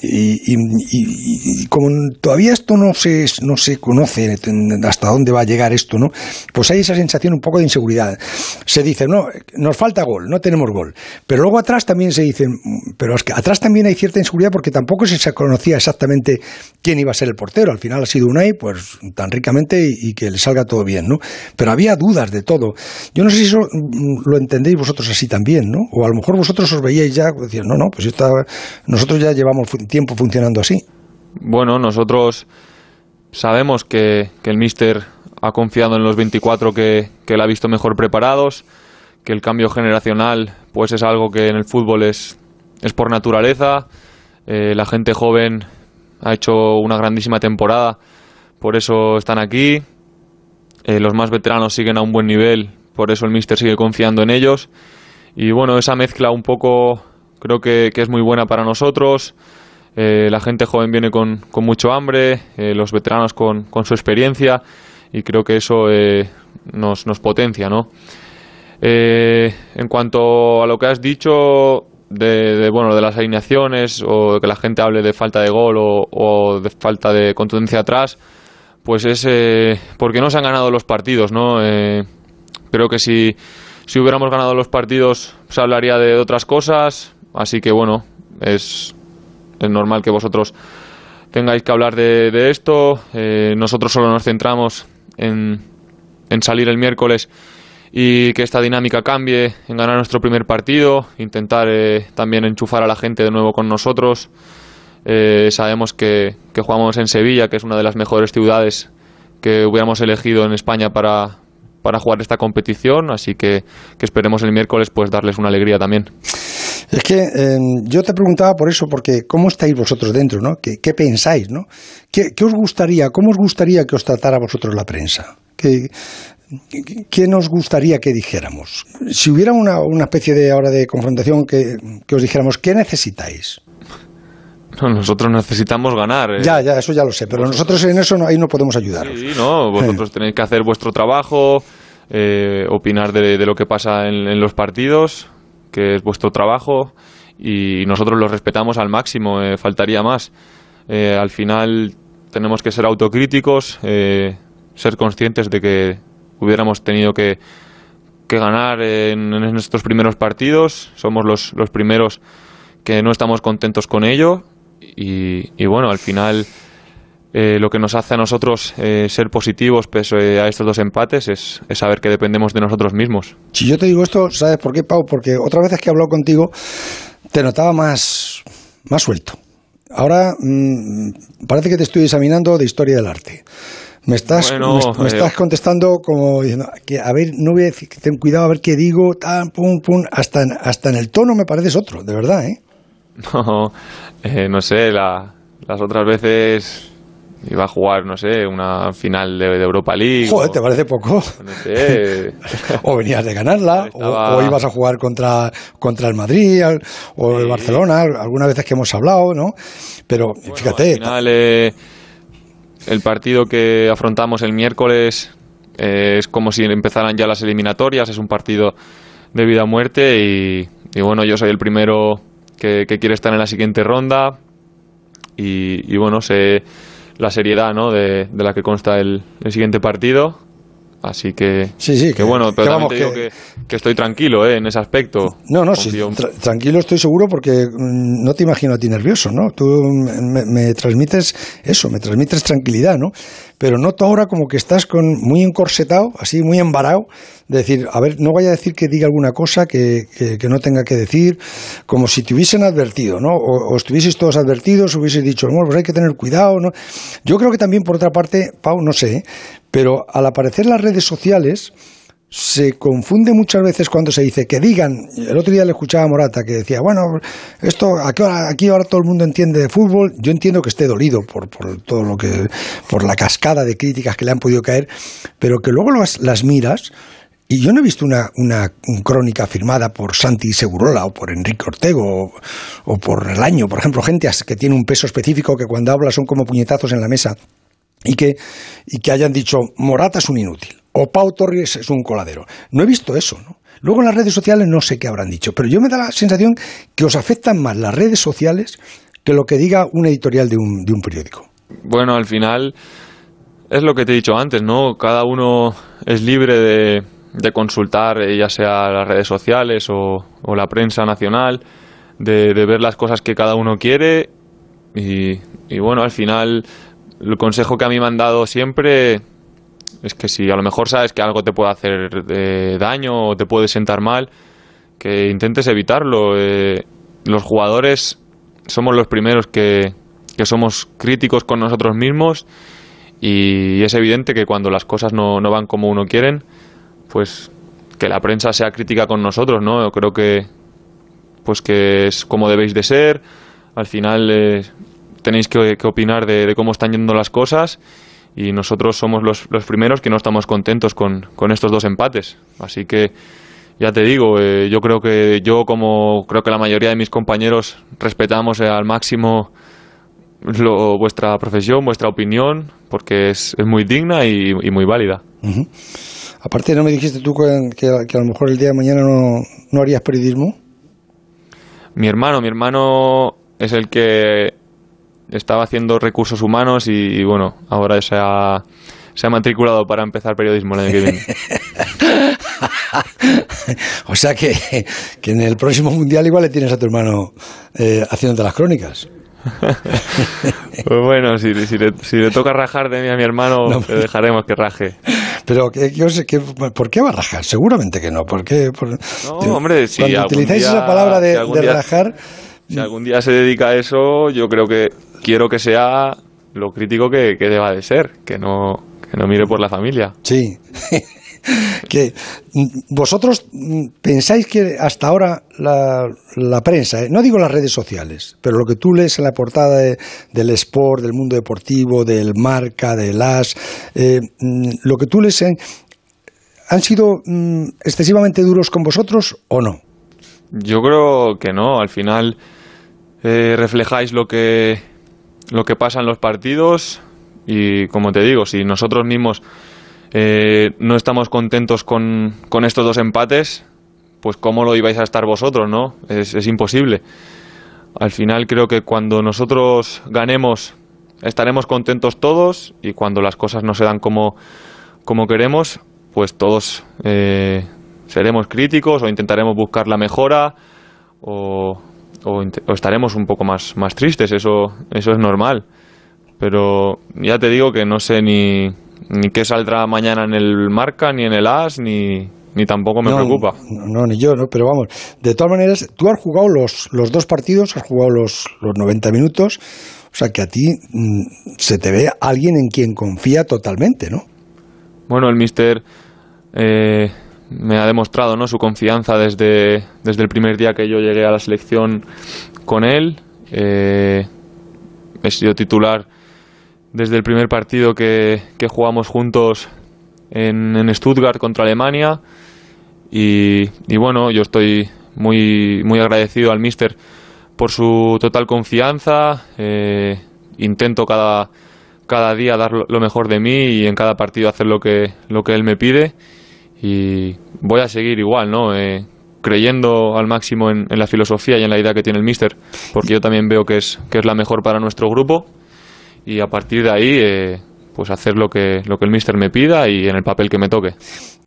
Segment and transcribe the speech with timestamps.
[0.00, 1.88] Y, y, como
[2.20, 4.36] todavía esto no se, no se conoce
[4.84, 6.08] hasta dónde va a llegar esto, ¿no?
[6.52, 8.18] Pues hay esa sensación un poco de inseguridad.
[8.64, 10.94] Se dice, no, nos falta gol, no tenemos gol.
[11.26, 12.46] Pero luego atrás también se dice,
[12.96, 16.40] pero es que atrás también hay cierta inseguridad porque tampoco se conocía exactamente
[16.82, 17.72] quién iba a ser el portero.
[17.72, 21.18] Al final ha sido Unai, pues tan ricamente y, que le salga todo bien, ¿no?
[21.56, 22.74] Pero había dudas de todo.
[23.14, 25.80] Yo no sé si eso mm, lo entendéis vosotros así también, ¿no?
[25.92, 28.08] O a lo mejor vosotros os veíais ya, decían, no, no, pues
[28.86, 30.84] nosotros ya llevamos tiempo funcionando así?
[31.40, 32.46] Bueno, nosotros
[33.32, 35.04] sabemos que, el míster
[35.42, 38.64] ha confiado en los 24 que, que él ha visto mejor preparados,
[39.24, 42.38] que el cambio generacional pues es algo que en el fútbol es,
[42.82, 43.88] es por naturaleza.
[44.46, 45.64] Eh, la gente joven
[46.20, 47.98] ha hecho una grandísima temporada,
[48.58, 49.82] por eso están aquí.
[50.84, 54.22] Eh, los más veteranos siguen a un buen nivel, por eso el míster sigue confiando
[54.22, 54.70] en ellos.
[55.36, 57.02] Y bueno, esa mezcla un poco
[57.38, 59.34] creo que, que es muy buena para nosotros.
[59.96, 64.62] Eh, la gente joven viene con, mucho hambre, eh, los veteranos con, su experiencia
[65.12, 66.28] y creo que eso eh,
[66.72, 67.88] nos, potencia, ¿no?
[68.80, 74.46] en cuanto a lo que has dicho de, bueno de las alineaciones o de que
[74.46, 78.18] la gente hable de falta de gol o, de falta de contundencia atrás,
[78.84, 79.26] pues es
[79.98, 81.56] porque no se han ganado los partidos, ¿no?
[82.70, 83.34] creo que si,
[83.86, 88.04] si hubiéramos ganado los partidos se hablaría de otras cosas, así que bueno,
[88.40, 88.94] es
[89.60, 90.54] es normal que vosotros
[91.30, 93.00] tengáis que hablar de, esto.
[93.14, 95.60] Eh, nosotros solo nos centramos en,
[96.30, 97.28] en salir el miércoles
[97.92, 102.86] y que esta dinámica cambie, en ganar nuestro primer partido, intentar eh, también enchufar a
[102.86, 104.30] la gente de nuevo con nosotros.
[105.04, 108.90] Eh, sabemos que, que, jugamos en Sevilla, que es una de las mejores ciudades
[109.40, 111.38] que hubiéramos elegido en España para,
[111.82, 113.64] para jugar esta competición, así que,
[113.98, 116.10] que esperemos el miércoles pues darles una alegría también.
[116.90, 120.40] Es que em, yo te preguntaba por eso, porque ¿cómo estáis vosotros dentro?
[120.40, 120.56] ¿no?
[120.56, 121.50] ¿Qué, pensáis?
[121.50, 121.66] ¿no?
[122.10, 125.36] ¿Qué, os gustaría, cómo os gustaría que os tratara vosotros la prensa?
[125.54, 125.88] ¿Qué,
[127.10, 128.86] ¿Qué nos gustaría que dijéramos?
[129.10, 131.76] Si hubiera una, una especie de ahora de confrontación que,
[132.10, 133.60] os dijéramos, ¿qué necesitáis?
[134.80, 136.30] nosotros necesitamos ganar.
[136.30, 136.42] Eh.
[136.42, 139.18] Ya, ya, eso ya lo sé, pero nosotros en eso ahí no podemos ayudaros.
[139.18, 141.64] Sí, no, vosotros tenéis que hacer vuestro trabajo,
[142.08, 145.28] eh, opinar de, lo que pasa en los partidos
[145.70, 146.92] que es vuestro trabajo
[147.38, 150.32] y nosotros lo respetamos al máximo, eh, faltaría más.
[150.88, 151.94] Eh, al final
[152.32, 154.36] tenemos que ser autocríticos, eh,
[154.74, 155.98] ser conscientes de que
[156.40, 157.38] hubiéramos tenido que,
[158.26, 162.20] que ganar en, en, estos primeros partidos, somos los, los primeros
[162.84, 164.42] que no estamos contentos con ello
[164.80, 166.46] y, y bueno, al final
[167.34, 171.28] eh, lo que nos hace a nosotros eh, ser positivos pese a estos dos empates
[171.28, 173.36] es, saber que dependemos de nosotros mismos.
[173.52, 175.04] Si yo te digo esto, ¿sabes por qué, Pau?
[175.04, 176.50] Porque otras veces que he hablado contigo
[177.30, 178.42] te notaba más,
[178.88, 179.34] más suelto.
[179.90, 183.44] Ahora mm, parece que te estoy examinando de historia del arte.
[184.06, 187.70] Me estás, me, eh, estás contestando como diciendo, que, a ver, no voy
[188.00, 191.44] ten cuidado a ver qué digo, tan, pum, pum, hasta, hasta en el tono me
[191.44, 192.62] pareces otro, de verdad, ¿eh?
[193.34, 193.72] No,
[194.48, 195.34] no sé, la,
[195.66, 196.90] las otras veces
[197.46, 200.28] Iba a jugar, no sé, una final de, Europa League.
[200.28, 201.22] Joder, ¿te parece poco?
[202.82, 206.62] o venías de ganarla, o, ibas a jugar contra, contra el Madrid
[207.16, 209.52] o el Barcelona, algunas veces que hemos hablado, ¿no?
[210.06, 210.94] Pero fíjate.
[210.94, 211.72] Al final, eh,
[212.88, 215.30] el partido que afrontamos el miércoles
[215.78, 218.74] eh, es como si empezaran ya las eliminatorias, es un partido
[219.32, 222.16] de vida o muerte y, bueno, yo soy el primero
[222.58, 224.38] que, quiere estar en la siguiente ronda
[225.36, 226.64] y, y bueno, sé
[227.18, 227.90] la seriedad ¿no?
[227.90, 230.38] de, la que consta el, siguiente partido
[231.00, 233.28] Así que, sí, sí, que, bueno, pero también te digo que,
[233.68, 234.56] que, estoy tranquilo ¿eh?
[234.56, 235.36] en ese aspecto.
[235.48, 239.30] No, no, sí, tra tranquilo estoy seguro porque mm, no te imagino a ti nervioso,
[239.30, 239.52] ¿no?
[239.54, 243.12] Tú me, me, transmites eso, me transmites tranquilidad, ¿no?
[243.58, 247.06] Pero noto ahora como que estás con muy encorsetado, así muy embarado,
[247.48, 250.58] de decir, a ver, no vaya a decir que diga alguna cosa que, que, no
[250.58, 251.38] tenga que decir,
[251.86, 253.30] como si te hubiesen advertido, ¿no?
[253.30, 256.70] O, o estuvieseis todos advertidos, hubieseis dicho, bueno, pues hay que tener cuidado, ¿no?
[257.24, 259.22] Yo creo que también, por otra parte, Pau, no sé, ¿eh?
[259.78, 261.72] Pero al aparecer las redes sociales,
[262.28, 266.08] se confunde muchas veces cuando se dice que digan, el otro día le escuchaba a
[266.08, 267.00] Morata que decía, bueno,
[267.62, 271.48] esto aquí ahora todo el mundo entiende de fútbol, yo entiendo que esté dolido por,
[271.48, 272.48] por todo lo que,
[272.90, 274.88] por la cascada de críticas que le han podido caer,
[275.38, 276.90] pero que luego las, miras,
[277.46, 278.72] y yo no he visto una, una,
[279.04, 282.32] crónica firmada por Santi Segurola o por Enrique Ortego o,
[282.84, 286.10] o por el año, por ejemplo, gente que tiene un peso específico que cuando habla
[286.10, 287.36] son como puñetazos en la mesa
[288.04, 288.36] y que,
[288.86, 292.44] y que hayan dicho Morata es un inútil o Pau Torres es un coladero.
[292.72, 293.58] No he visto eso, ¿no?
[293.80, 296.10] Luego en las redes sociales no sé qué habrán dicho, pero yo me da la
[296.10, 296.54] sensación
[296.96, 298.78] que os afectan más las redes sociales
[299.22, 301.46] que lo que diga un editorial de un, de un periódico.
[301.84, 302.74] Bueno, al final
[303.70, 304.96] es lo que te he dicho antes, ¿no?
[304.96, 305.74] Cada uno
[306.06, 307.02] es libre de,
[307.34, 311.60] de consultar, eh, ya sea las redes sociales o, o la prensa nacional,
[312.18, 314.30] de, de, ver las cosas que cada uno quiere
[314.94, 315.38] y,
[315.68, 316.64] y bueno, al final
[317.20, 319.20] el consejo que a mí me han dado siempre
[320.02, 323.36] es que si a lo mejor sabes que algo te puede hacer eh, daño o
[323.36, 324.28] te puede sentar mal,
[324.98, 326.36] que intentes evitarlo.
[326.36, 326.84] Eh,
[327.24, 328.18] los jugadores
[328.66, 329.94] somos los primeros que,
[330.36, 332.46] que, somos críticos con nosotros mismos
[333.20, 336.38] y es evidente que cuando las cosas no, no van como uno quiere,
[337.10, 337.50] pues
[337.98, 339.82] que la prensa sea crítica con nosotros, ¿no?
[339.82, 340.46] Yo creo que
[341.44, 343.22] pues que es como debéis de ser.
[343.74, 344.62] Al final eh,
[345.28, 347.78] tenéis que, opinar de, cómo están yendo las cosas
[348.34, 352.38] y nosotros somos los, los primeros que no estamos contentos con, con, estos dos empates.
[352.58, 353.12] Así que
[353.78, 357.10] ya te digo, eh, yo creo que yo como creo que la mayoría de mis
[357.10, 359.50] compañeros respetamos al máximo
[360.40, 365.20] lo, vuestra profesión, vuestra opinión, porque es, es muy digna y, y muy válida.
[366.40, 369.42] Aparte, ¿no me dijiste tú que, que, a lo mejor el día de mañana no,
[369.72, 370.54] no harías periodismo?
[371.94, 374.57] Mi hermano, mi hermano es el que
[375.30, 378.62] estaba haciendo recursos humanos y, bueno, ahora se ha,
[379.14, 381.20] se ha matriculado para empezar periodismo el año que viene.
[384.06, 384.86] o sea que,
[385.20, 387.32] que, en el próximo mundial igual le tienes a tu hermano
[387.78, 389.08] eh, haciendo las crónicas.
[390.84, 393.94] pues bueno, si, si, le, si, le, toca rajar de mí a mi hermano, le
[393.94, 394.96] dejaremos que raje.
[395.44, 397.44] Pero, que, yo sé que, ¿por qué va a rajar?
[397.44, 398.24] Seguramente que no.
[398.24, 398.70] ¿Por qué?
[399.24, 402.14] no, hombre, si Cuando utilizáis esa palabra de, de día, rajar...
[402.68, 404.88] Si algún día se dedica a eso, yo creo que
[405.22, 406.16] quiero que sea
[406.54, 408.74] lo crítico que, que deba de ser, que no,
[409.10, 410.12] que no mire por la familia.
[410.22, 410.58] Sí.
[411.88, 412.12] que
[412.90, 413.46] vosotros
[414.02, 416.06] pensáis que hasta ahora la,
[416.36, 417.08] la prensa, ¿eh?
[417.10, 419.98] no digo las redes sociales, pero lo que tú lees en la portada de,
[420.32, 423.54] del Sport, del mundo deportivo, del Marca, del As,
[423.94, 424.20] eh,
[424.82, 425.56] lo que tú lees, en,
[426.68, 429.80] ¿han sido mm, excesivamente duros con vosotros o no?
[430.50, 432.36] Yo creo que no, al final
[433.22, 434.78] eh, reflejáis lo que
[435.50, 437.00] lo que pasa en los partidos
[437.46, 439.42] y como te digo, si nosotros mismos
[440.12, 443.66] eh, no estamos contentos con, con, estos dos empates,
[444.20, 445.94] pues cómo lo ibais a estar vosotros, ¿no?
[446.08, 447.02] Es, es, imposible.
[447.98, 450.74] Al final creo que cuando nosotros ganemos
[451.22, 454.36] estaremos contentos todos y cuando las cosas no se dan como,
[455.04, 455.80] como queremos,
[456.12, 457.64] pues todos eh,
[458.06, 460.54] seremos críticos o intentaremos buscar la mejora
[461.20, 461.80] o,
[462.24, 465.64] o, o, estaremos un poco más, más tristes, eso, eso es normal.
[466.38, 468.68] Pero ya te digo que no sé ni,
[469.08, 473.10] ni qué saldrá mañana en el Marca, ni en el As, ni, ni tampoco me
[473.10, 473.54] no, preocupa.
[473.70, 474.46] No, ni yo, ¿no?
[474.50, 474.88] pero vamos,
[475.22, 479.10] de todas maneras, tú has jugado los, los dos partidos, has jugado los, los 90
[479.12, 479.58] minutos,
[480.06, 484.22] o sea que a ti mmm, se te ve alguien en quien confía totalmente, ¿no?
[485.08, 485.82] Bueno, el mister
[486.52, 487.10] eh,
[487.50, 488.46] me ha demostrado ¿no?
[488.46, 492.04] su confianza desde, desde el primer día que yo llegué a la selección
[492.64, 493.16] con él.
[493.50, 494.26] Eh,
[495.22, 496.06] he sido titular
[496.92, 499.68] desde el primer partido que, que jugamos juntos
[500.30, 502.20] en, en, Stuttgart contra Alemania.
[503.10, 506.96] Y, y, bueno, yo estoy muy, muy agradecido al mister
[507.56, 509.46] por su total confianza.
[509.56, 510.20] Eh,
[510.58, 511.48] intento cada,
[512.06, 515.42] cada día dar lo mejor de mí y en cada partido hacer lo que, lo
[515.42, 516.12] que él me pide
[516.82, 518.74] y voy a seguir igual, ¿no?
[518.74, 519.04] Eh,
[519.40, 522.56] creyendo al máximo en, la filosofía y en la idea que tiene el míster,
[522.92, 525.46] porque yo también veo que es, que es la mejor para nuestro grupo
[526.26, 527.60] y a partir de ahí, eh,
[527.94, 530.58] pues hacer lo que, lo que el mister me pida y en el papel que
[530.58, 530.90] me toque.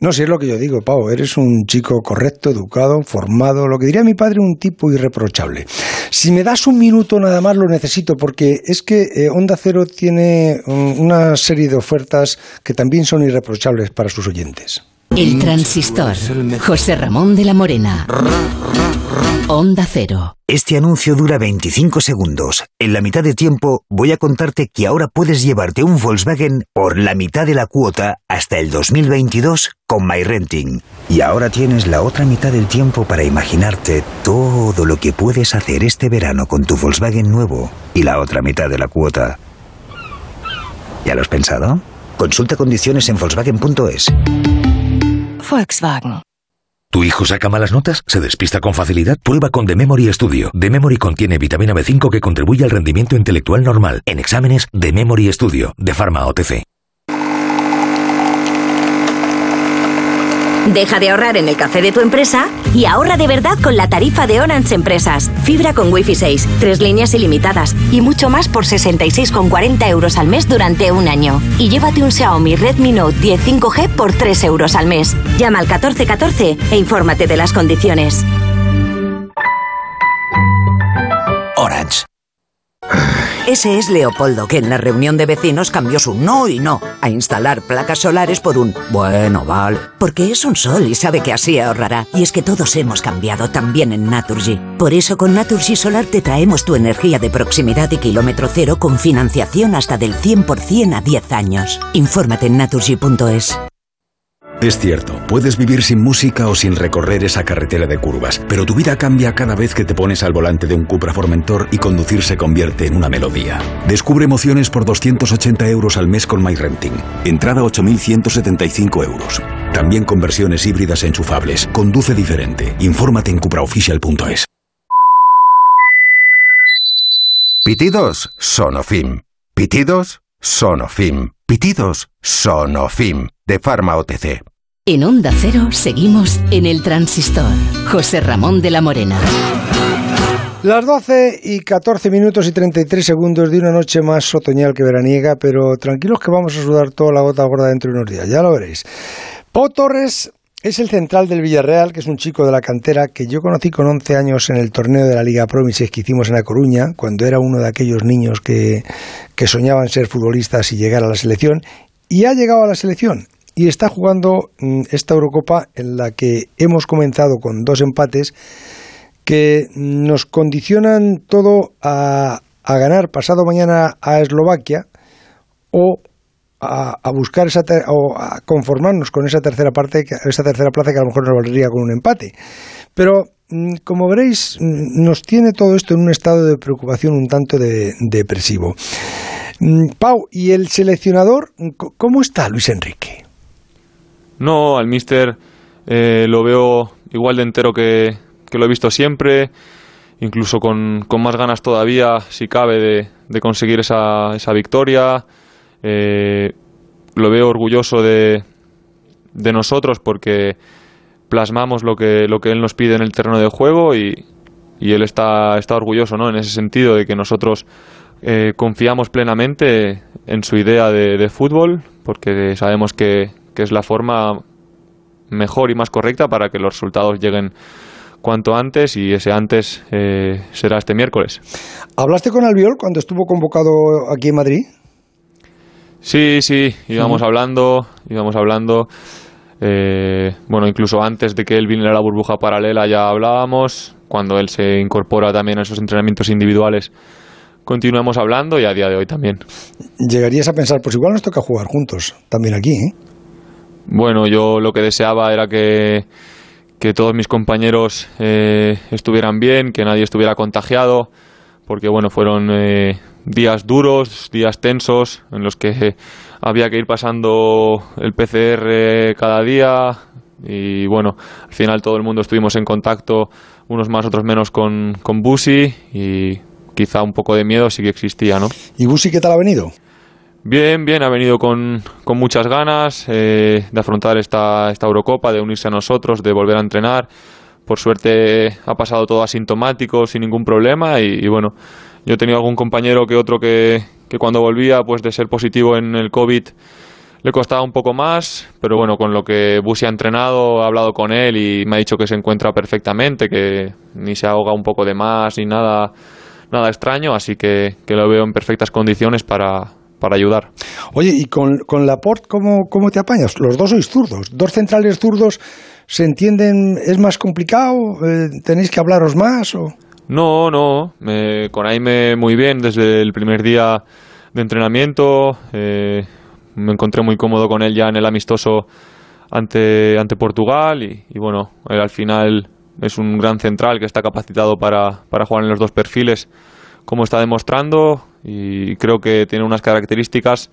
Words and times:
No, 0.00 0.12
si 0.12 0.24
es 0.24 0.28
lo 0.28 0.38
que 0.38 0.48
yo 0.48 0.58
digo, 0.58 0.80
Pau, 0.80 1.08
eres 1.08 1.36
un 1.36 1.64
chico 1.66 2.00
correcto, 2.02 2.50
educado, 2.50 3.00
formado, 3.02 3.68
lo 3.68 3.78
que 3.78 3.86
diría 3.86 4.02
mi 4.02 4.14
padre, 4.14 4.38
un 4.40 4.56
tipo 4.58 4.92
irreprochable. 4.92 5.64
Si 6.10 6.30
me 6.30 6.42
das 6.42 6.66
un 6.66 6.78
minuto 6.78 7.18
nada 7.18 7.40
más 7.40 7.56
lo 7.56 7.66
necesito, 7.66 8.16
porque 8.16 8.60
es 8.66 8.82
que 8.82 9.02
eh, 9.02 9.30
Onda 9.30 9.56
Cero 9.56 9.86
tiene 9.86 10.60
mm, 10.66 11.00
una 11.00 11.36
serie 11.36 11.68
de 11.68 11.76
ofertas 11.76 12.38
que 12.62 12.74
también 12.74 13.04
son 13.04 13.22
irreprochables 13.22 13.90
para 13.90 14.10
sus 14.10 14.26
oyentes. 14.28 14.82
El 15.16 15.38
transistor. 15.38 16.14
José 16.58 16.96
Ramón 16.96 17.36
de 17.36 17.44
la 17.44 17.52
Morena. 17.52 18.06
Onda 19.46 19.86
Cero. 19.86 20.36
Este 20.46 20.78
anuncio 20.78 21.14
dura 21.14 21.36
25 21.36 22.00
segundos. 22.00 22.64
En 22.78 22.94
la 22.94 23.02
mitad 23.02 23.22
de 23.22 23.34
tiempo 23.34 23.84
voy 23.90 24.12
a 24.12 24.16
contarte 24.16 24.68
que 24.72 24.86
ahora 24.86 25.08
puedes 25.08 25.42
llevarte 25.42 25.84
un 25.84 25.98
Volkswagen 25.98 26.64
por 26.72 26.98
la 26.98 27.14
mitad 27.14 27.44
de 27.44 27.54
la 27.54 27.66
cuota 27.66 28.20
hasta 28.26 28.58
el 28.58 28.70
2022 28.70 29.72
con 29.86 30.06
MyRenting. 30.06 30.82
Y 31.10 31.20
ahora 31.20 31.50
tienes 31.50 31.86
la 31.86 32.00
otra 32.00 32.24
mitad 32.24 32.50
del 32.50 32.66
tiempo 32.66 33.04
para 33.04 33.22
imaginarte 33.22 34.02
todo 34.24 34.86
lo 34.86 34.96
que 34.96 35.12
puedes 35.12 35.54
hacer 35.54 35.84
este 35.84 36.08
verano 36.08 36.46
con 36.46 36.64
tu 36.64 36.76
Volkswagen 36.76 37.30
nuevo 37.30 37.70
y 37.92 38.02
la 38.02 38.18
otra 38.18 38.40
mitad 38.40 38.70
de 38.70 38.78
la 38.78 38.88
cuota. 38.88 39.38
¿Ya 41.04 41.14
lo 41.14 41.20
has 41.20 41.28
pensado? 41.28 41.80
Consulta 42.16 42.56
condiciones 42.56 43.08
en 43.08 43.18
Volkswagen.es. 43.18 44.06
Volkswagen. 45.48 46.22
¿Tu 46.90 47.04
hijo 47.04 47.24
saca 47.24 47.48
malas 47.48 47.72
notas? 47.72 48.02
¿Se 48.06 48.20
despista 48.20 48.60
con 48.60 48.74
facilidad? 48.74 49.16
Prueba 49.22 49.48
con 49.48 49.66
The 49.66 49.76
Memory 49.76 50.12
Studio. 50.12 50.50
The 50.58 50.68
Memory 50.68 50.98
contiene 50.98 51.38
vitamina 51.38 51.72
B5 51.72 52.10
que 52.10 52.20
contribuye 52.20 52.64
al 52.64 52.70
rendimiento 52.70 53.16
intelectual 53.16 53.64
normal. 53.64 54.02
En 54.04 54.18
exámenes, 54.18 54.68
The 54.78 54.92
Memory 54.92 55.32
Studio, 55.32 55.72
de 55.78 55.94
Pharma 55.94 56.26
OTC. 56.26 56.71
Deja 60.68 61.00
de 61.00 61.10
ahorrar 61.10 61.36
en 61.36 61.48
el 61.48 61.56
café 61.56 61.82
de 61.82 61.92
tu 61.92 62.00
empresa 62.00 62.48
y 62.72 62.84
ahorra 62.84 63.16
de 63.16 63.26
verdad 63.26 63.58
con 63.60 63.76
la 63.76 63.88
tarifa 63.88 64.26
de 64.26 64.40
Orange 64.40 64.74
Empresas. 64.74 65.30
Fibra 65.42 65.74
con 65.74 65.92
Wi-Fi 65.92 66.14
6, 66.14 66.48
tres 66.60 66.80
líneas 66.80 67.14
ilimitadas 67.14 67.74
y 67.90 68.00
mucho 68.00 68.30
más 68.30 68.48
por 68.48 68.64
66,40 68.64 69.88
euros 69.88 70.16
al 70.16 70.28
mes 70.28 70.48
durante 70.48 70.92
un 70.92 71.08
año. 71.08 71.42
Y 71.58 71.68
llévate 71.68 72.02
un 72.02 72.12
Xiaomi 72.12 72.56
Redmi 72.56 72.92
Note 72.92 73.18
10 73.18 73.44
5G 73.44 73.88
por 73.88 74.12
3 74.12 74.44
euros 74.44 74.76
al 74.76 74.86
mes. 74.86 75.16
Llama 75.36 75.58
al 75.58 75.66
1414 75.66 76.56
e 76.70 76.76
infórmate 76.76 77.26
de 77.26 77.36
las 77.36 77.52
condiciones. 77.52 78.24
Orange. 81.56 82.11
Ese 83.46 83.76
es 83.76 83.90
Leopoldo, 83.90 84.46
que 84.46 84.58
en 84.58 84.70
la 84.70 84.78
reunión 84.78 85.16
de 85.16 85.26
vecinos 85.26 85.72
cambió 85.72 85.98
su 85.98 86.14
no 86.14 86.46
y 86.46 86.60
no 86.60 86.80
a 87.00 87.10
instalar 87.10 87.60
placas 87.60 87.98
solares 87.98 88.38
por 88.38 88.56
un 88.56 88.72
bueno, 88.90 89.44
vale. 89.44 89.78
Porque 89.98 90.30
es 90.30 90.44
un 90.44 90.54
sol 90.54 90.86
y 90.86 90.94
sabe 90.94 91.20
que 91.20 91.32
así 91.32 91.58
ahorrará. 91.58 92.06
Y 92.14 92.22
es 92.22 92.30
que 92.30 92.42
todos 92.42 92.76
hemos 92.76 93.02
cambiado 93.02 93.50
también 93.50 93.92
en 93.92 94.08
Naturgy. 94.08 94.60
Por 94.78 94.94
eso 94.94 95.16
con 95.16 95.34
Naturgy 95.34 95.74
Solar 95.74 96.04
te 96.04 96.22
traemos 96.22 96.64
tu 96.64 96.76
energía 96.76 97.18
de 97.18 97.30
proximidad 97.30 97.90
y 97.90 97.96
kilómetro 97.96 98.48
cero 98.48 98.76
con 98.78 98.96
financiación 98.96 99.74
hasta 99.74 99.98
del 99.98 100.14
100% 100.14 100.96
a 100.96 101.00
10 101.00 101.32
años. 101.32 101.80
Infórmate 101.94 102.46
en 102.46 102.56
naturgy.es. 102.58 103.58
Es 104.62 104.78
cierto, 104.78 105.20
puedes 105.26 105.56
vivir 105.56 105.82
sin 105.82 106.00
música 106.00 106.46
o 106.46 106.54
sin 106.54 106.76
recorrer 106.76 107.24
esa 107.24 107.42
carretera 107.42 107.88
de 107.88 107.98
curvas, 107.98 108.40
pero 108.48 108.64
tu 108.64 108.76
vida 108.76 108.96
cambia 108.96 109.34
cada 109.34 109.56
vez 109.56 109.74
que 109.74 109.84
te 109.84 109.92
pones 109.92 110.22
al 110.22 110.32
volante 110.32 110.68
de 110.68 110.74
un 110.74 110.84
Cupra 110.84 111.12
Formentor 111.12 111.66
y 111.72 111.78
conducir 111.78 112.22
se 112.22 112.36
convierte 112.36 112.86
en 112.86 112.94
una 112.94 113.08
melodía. 113.08 113.60
Descubre 113.88 114.24
emociones 114.24 114.70
por 114.70 114.84
280 114.84 115.68
euros 115.68 115.96
al 115.96 116.06
mes 116.06 116.28
con 116.28 116.44
MyRenting. 116.44 116.92
Entrada 117.24 117.62
8.175 117.62 119.04
euros. 119.04 119.42
También 119.74 120.04
con 120.04 120.20
versiones 120.20 120.64
híbridas 120.64 121.02
enchufables. 121.02 121.68
Conduce 121.72 122.14
diferente. 122.14 122.76
Infórmate 122.78 123.32
en 123.32 123.38
cupraofficial.es. 123.38 124.44
Pitidos 127.64 128.32
Sonofim. 128.38 129.22
Pitidos 129.54 130.20
Sonofim. 130.40 131.30
Pitidos 131.46 132.10
Sonofim. 132.22 133.26
De 133.44 133.58
Pharma 133.58 133.96
OTC. 133.96 134.51
En 134.84 135.04
Onda 135.04 135.30
Cero 135.32 135.68
seguimos 135.70 136.40
en 136.50 136.66
el 136.66 136.82
transistor. 136.82 137.52
José 137.92 138.20
Ramón 138.20 138.60
de 138.60 138.72
la 138.72 138.80
Morena. 138.80 139.16
Las 140.64 140.84
12 140.84 141.38
y 141.40 141.60
14 141.60 142.10
minutos 142.10 142.48
y 142.48 142.50
33 142.50 143.06
segundos 143.06 143.52
de 143.52 143.60
una 143.60 143.70
noche 143.70 144.02
más 144.02 144.34
otoñal 144.34 144.74
que 144.74 144.82
veraniega, 144.82 145.36
pero 145.36 145.76
tranquilos 145.76 146.18
que 146.18 146.32
vamos 146.32 146.56
a 146.56 146.62
sudar 146.62 146.90
toda 146.90 147.12
la 147.12 147.20
gota 147.20 147.44
gorda 147.44 147.68
dentro 147.68 147.92
de 147.92 147.98
unos 147.98 148.10
días, 148.10 148.28
ya 148.28 148.42
lo 148.42 148.50
veréis. 148.50 148.82
Pau 149.52 149.68
Torres 149.68 150.32
es 150.64 150.80
el 150.80 150.90
central 150.90 151.28
del 151.28 151.42
Villarreal, 151.42 151.92
que 151.92 152.00
es 152.00 152.08
un 152.08 152.16
chico 152.16 152.44
de 152.44 152.50
la 152.50 152.60
cantera 152.60 153.06
que 153.06 153.28
yo 153.28 153.38
conocí 153.38 153.70
con 153.70 153.86
11 153.86 154.16
años 154.16 154.50
en 154.50 154.56
el 154.56 154.72
torneo 154.72 155.06
de 155.06 155.14
la 155.14 155.22
Liga 155.22 155.46
Promises 155.46 155.92
que 155.92 156.00
hicimos 156.00 156.26
en 156.28 156.34
La 156.34 156.42
Coruña, 156.42 156.86
cuando 156.96 157.24
era 157.24 157.38
uno 157.38 157.60
de 157.60 157.68
aquellos 157.68 158.02
niños 158.02 158.40
que, 158.40 158.82
que 159.36 159.46
soñaban 159.46 159.86
ser 159.86 160.08
futbolistas 160.08 160.72
y 160.72 160.76
llegar 160.76 161.04
a 161.04 161.08
la 161.08 161.14
selección, 161.14 161.60
y 162.08 162.24
ha 162.24 162.34
llegado 162.34 162.64
a 162.64 162.66
la 162.66 162.74
selección 162.74 163.28
y 163.54 163.68
está 163.68 163.88
jugando 163.88 164.50
mm, 164.60 164.82
esta 164.90 165.14
Eurocopa 165.14 165.68
en 165.74 165.96
la 165.96 166.10
que 166.10 166.44
hemos 166.58 166.86
comenzado 166.86 167.36
con 167.40 167.64
dos 167.64 167.80
empates 167.80 168.32
que 169.24 169.66
nos 169.76 170.26
condicionan 170.26 171.18
todo 171.28 171.72
a, 171.82 172.40
a 172.64 172.78
ganar 172.78 173.10
pasado 173.10 173.44
mañana 173.44 173.94
a 174.00 174.20
Eslovaquia 174.20 174.86
o 175.70 176.00
a, 176.60 176.96
a 177.02 177.10
buscar 177.12 177.46
esa 177.48 177.62
ter- 177.62 177.84
o 177.88 178.16
a 178.16 178.40
conformarnos 178.44 179.10
con 179.10 179.26
esa 179.26 179.40
tercera 179.40 179.70
parte 179.70 180.04
esa 180.28 180.42
tercera 180.42 180.70
plaza 180.70 180.92
que 180.92 180.98
a 180.98 181.02
lo 181.02 181.08
mejor 181.08 181.26
nos 181.28 181.36
valdría 181.44 181.68
con 181.68 181.82
un 181.82 181.92
empate. 181.92 182.32
Pero 182.94 183.24
mm, 183.50 183.76
como 183.84 184.08
veréis 184.08 184.58
mm, 184.60 185.02
nos 185.04 185.22
tiene 185.22 185.52
todo 185.52 185.74
esto 185.76 185.94
en 185.94 186.00
un 186.00 186.10
estado 186.10 186.44
de 186.44 186.58
preocupación 186.58 187.14
un 187.14 187.26
tanto 187.26 187.58
de- 187.58 187.94
depresivo. 188.00 188.74
Pau 189.98 190.26
y 190.30 190.50
el 190.50 190.66
seleccionador 190.68 191.52
¿cómo 191.96 192.20
está 192.22 192.48
Luis 192.48 192.68
Enrique? 192.68 193.21
No, 194.42 194.76
al 194.76 194.88
míster 194.88 195.36
eh, 195.86 196.26
lo 196.28 196.42
veo 196.42 196.90
igual 197.12 197.36
de 197.36 197.44
entero 197.44 197.72
que, 197.72 198.16
que 198.50 198.58
lo 198.58 198.64
he 198.64 198.68
visto 198.68 198.90
siempre, 198.90 199.50
incluso 200.18 200.58
con, 200.58 201.04
con 201.06 201.22
más 201.22 201.36
ganas 201.36 201.62
todavía, 201.62 202.18
si 202.28 202.48
cabe, 202.48 202.80
de, 202.80 203.08
de 203.28 203.40
conseguir 203.40 203.78
esa, 203.78 204.34
esa 204.34 204.52
victoria. 204.52 205.24
Eh, 205.84 206.54
lo 207.14 207.30
veo 207.30 207.48
orgulloso 207.48 208.02
de, 208.02 208.42
de 209.32 209.52
nosotros 209.52 210.00
porque 210.00 210.56
plasmamos 211.28 211.84
lo 211.84 211.94
que, 211.94 212.26
lo 212.26 212.40
que 212.40 212.50
él 212.50 212.60
nos 212.60 212.74
pide 212.74 212.96
en 212.96 213.02
el 213.02 213.12
terreno 213.12 213.38
de 213.38 213.46
juego 213.46 213.94
y, 213.94 214.24
y 214.80 214.92
él 214.92 215.04
está, 215.04 215.56
está 215.56 215.76
orgulloso 215.76 216.16
¿no? 216.16 216.28
en 216.28 216.34
ese 216.34 216.50
sentido 216.50 216.96
de 216.96 217.06
que 217.06 217.14
nosotros 217.14 217.64
eh, 218.22 218.54
confiamos 218.56 219.08
plenamente 219.08 220.02
en 220.26 220.42
su 220.42 220.56
idea 220.56 220.90
de, 220.90 221.16
de 221.16 221.28
fútbol 221.28 221.82
porque 222.02 222.56
sabemos 222.56 222.92
que, 222.92 223.30
que 223.54 223.62
es 223.62 223.72
la 223.72 223.82
forma 223.82 224.38
mejor 225.30 225.70
y 225.70 225.74
más 225.74 225.90
correcta 225.90 226.28
para 226.28 226.50
que 226.50 226.58
los 226.58 226.74
resultados 226.74 227.18
lleguen 227.18 227.52
cuanto 228.20 228.54
antes 228.54 228.96
y 228.96 229.12
ese 229.12 229.32
antes 229.32 229.84
eh, 229.90 230.40
será 230.52 230.78
este 230.78 230.94
miércoles. 230.94 231.40
¿Hablaste 231.96 232.30
con 232.30 232.44
Albiol 232.44 232.74
cuando 232.78 233.00
estuvo 233.00 233.24
convocado 233.24 233.70
aquí 234.16 234.28
en 234.28 234.36
Madrid? 234.36 234.60
Sí, 236.00 236.38
sí, 236.40 236.74
íbamos 236.88 237.22
hablando, 237.22 237.86
íbamos 238.08 238.34
hablando. 238.36 238.88
eh, 239.60 240.34
bueno, 240.48 240.66
incluso 240.66 241.00
antes 241.02 241.34
de 241.36 241.44
que 241.44 241.54
él 241.56 241.66
viniera 241.68 241.90
a 241.90 241.94
la 241.94 242.00
burbuja 242.00 242.36
paralela 242.36 242.86
ya 242.86 243.08
hablábamos. 243.08 243.96
Cuando 244.08 244.38
él 244.38 244.48
se 244.48 244.78
incorpora 244.78 245.32
también 245.32 245.58
a 245.58 245.62
esos 245.62 245.78
entrenamientos 245.78 246.28
individuales, 246.28 246.92
continuamos 247.64 248.18
hablando 248.18 248.60
y 248.60 248.64
a 248.64 248.74
día 248.74 248.88
de 248.88 248.96
hoy 248.96 249.06
también. 249.06 249.38
Llegarías 249.98 250.48
a 250.48 250.52
pensar, 250.52 250.80
pues 250.82 250.96
igual 250.96 251.12
nos 251.12 251.22
toca 251.22 251.40
jugar 251.40 251.66
juntos, 251.66 252.14
también 252.28 252.54
aquí, 252.54 252.72
¿eh? 252.72 253.11
Bueno, 253.86 254.26
yo 254.26 254.60
lo 254.60 254.72
que 254.72 254.80
deseaba 254.80 255.32
era 255.32 255.48
que, 255.48 256.04
que 256.78 256.94
todos 256.94 257.14
mis 257.14 257.28
compañeros 257.28 258.08
eh, 258.18 258.78
estuvieran 258.90 259.38
bien, 259.38 259.72
que 259.72 259.84
nadie 259.84 260.02
estuviera 260.02 260.34
contagiado, 260.34 261.10
porque 261.66 261.88
bueno, 261.88 262.10
fueron 262.10 262.50
eh, 262.50 262.98
días 263.24 263.66
duros, 263.66 264.30
días 264.32 264.60
tensos, 264.60 265.22
en 265.32 265.42
los 265.42 265.56
que 265.56 265.96
había 266.40 266.70
que 266.70 266.78
ir 266.78 266.86
pasando 266.86 267.82
el 267.98 268.12
PCR 268.12 269.14
cada 269.16 269.42
día 269.42 269.92
y 270.44 270.86
bueno, 270.86 271.16
al 271.44 271.54
final 271.54 271.82
todo 271.82 271.96
el 271.96 272.02
mundo 272.02 272.20
estuvimos 272.20 272.56
en 272.56 272.64
contacto, 272.64 273.28
unos 273.68 273.88
más, 273.88 274.04
otros 274.06 274.24
menos 274.24 274.50
con, 274.50 274.94
con 275.02 275.22
Busi 275.22 275.72
y 275.92 276.40
quizá 276.74 277.02
un 277.02 277.12
poco 277.12 277.36
de 277.36 277.44
miedo 277.44 277.70
sí 277.70 277.82
que 277.82 277.90
existía, 277.90 278.40
¿no? 278.40 278.48
¿Y 278.76 278.86
Busi 278.86 279.10
qué 279.10 279.20
tal 279.20 279.32
ha 279.32 279.36
venido? 279.36 279.70
Bien, 280.44 280.84
bien, 280.84 281.04
ha 281.04 281.08
venido 281.08 281.38
con, 281.38 281.80
con 282.02 282.18
muchas 282.18 282.48
ganas 282.48 283.06
eh, 283.08 283.64
de 283.70 283.80
afrontar 283.80 284.18
esta, 284.18 284.72
esta 284.72 284.88
Eurocopa, 284.88 285.32
de 285.32 285.40
unirse 285.40 285.68
a 285.68 285.70
nosotros, 285.70 286.20
de 286.20 286.32
volver 286.32 286.56
a 286.56 286.60
entrenar. 286.60 287.06
Por 287.64 287.78
suerte 287.78 288.48
ha 288.66 288.74
pasado 288.74 289.06
todo 289.06 289.22
asintomático, 289.22 290.04
sin 290.04 290.22
ningún 290.22 290.44
problema 290.44 290.98
y, 290.98 291.28
bueno, 291.28 291.50
Yo 292.04 292.14
he 292.14 292.16
tenido 292.16 292.38
algún 292.38 292.56
compañero 292.56 293.06
que 293.06 293.14
otro 293.14 293.38
que, 293.38 293.84
que 294.10 294.18
cuando 294.18 294.40
volvía, 294.40 294.80
pues 294.80 295.00
de 295.02 295.12
ser 295.12 295.28
positivo 295.28 295.76
en 295.76 295.94
el 295.94 296.10
COVID, 296.10 296.42
le 297.22 297.30
costaba 297.30 297.62
un 297.62 297.70
poco 297.70 297.94
más, 297.94 298.52
pero 298.60 298.76
bueno, 298.76 298.96
con 298.96 299.12
lo 299.12 299.22
que 299.22 299.60
Busi 299.62 299.86
ha 299.86 299.90
entrenado, 299.90 300.60
he 300.60 300.66
hablado 300.66 300.92
con 300.92 301.12
él 301.12 301.36
y 301.36 301.64
me 301.66 301.76
ha 301.76 301.78
dicho 301.78 301.96
que 301.96 302.08
se 302.08 302.16
encuentra 302.16 302.50
perfectamente, 302.52 303.28
que 303.28 303.72
ni 303.94 304.16
se 304.16 304.26
ahoga 304.26 304.52
un 304.52 304.64
poco 304.64 304.84
de 304.84 304.94
más 304.94 305.38
ni 305.38 305.46
nada, 305.46 305.92
nada 306.50 306.66
extraño, 306.66 307.14
así 307.14 307.36
que, 307.36 307.76
que 307.86 307.94
lo 307.94 308.08
veo 308.08 308.24
en 308.24 308.32
perfectas 308.32 308.72
condiciones 308.72 309.22
para, 309.22 309.70
para 310.02 310.16
ayudar. 310.16 310.50
Oye, 310.94 311.12
¿y 311.14 311.26
con, 311.26 311.58
con 311.64 311.86
Laporte 311.86 312.26
¿cómo, 312.28 312.68
cómo 312.68 312.90
te 312.90 312.98
apañas? 312.98 313.38
Los 313.38 313.56
dos 313.56 313.70
sois 313.70 313.88
zurdos, 313.88 314.36
dos 314.36 314.50
centrales 314.52 314.98
zurdos, 314.98 315.40
¿se 315.86 316.04
entienden? 316.04 316.76
¿Es 316.84 316.98
más 316.98 317.18
complicado? 317.18 317.76
Eh, 318.04 318.28
¿Tenéis 318.44 318.68
que 318.68 318.80
hablaros 318.80 319.14
más? 319.14 319.54
O? 319.54 319.68
No, 320.08 320.50
no, 320.50 320.94
me, 320.98 321.50
con 321.50 321.66
Aime 321.66 322.16
muy 322.16 322.34
bien 322.34 322.58
desde 322.58 323.00
el 323.00 323.12
primer 323.12 323.44
día 323.44 323.84
de 324.34 324.42
entrenamiento. 324.42 325.38
Eh, 325.52 326.02
me 326.56 326.72
encontré 326.72 327.02
muy 327.04 327.16
cómodo 327.16 327.46
con 327.46 327.62
él 327.62 327.72
ya 327.74 327.88
en 327.88 327.96
el 327.96 328.04
amistoso 328.04 328.66
ante, 329.30 329.96
ante 329.98 330.16
Portugal 330.16 330.82
y, 330.82 331.04
y 331.08 331.18
bueno, 331.20 331.52
él 331.70 331.80
al 331.80 331.90
final 331.90 332.48
es 332.80 332.98
un 332.98 333.18
gran 333.18 333.38
central 333.38 333.78
que 333.78 333.86
está 333.86 334.02
capacitado 334.02 334.56
para, 334.56 335.04
para 335.08 335.26
jugar 335.26 335.44
en 335.44 335.50
los 335.50 335.60
dos 335.60 335.70
perfiles 335.70 336.28
como 336.84 337.04
está 337.04 337.20
demostrando 337.20 338.02
y 338.24 338.76
creo 338.76 338.98
que 338.98 339.26
tiene 339.26 339.44
unas 339.44 339.62
características 339.62 340.50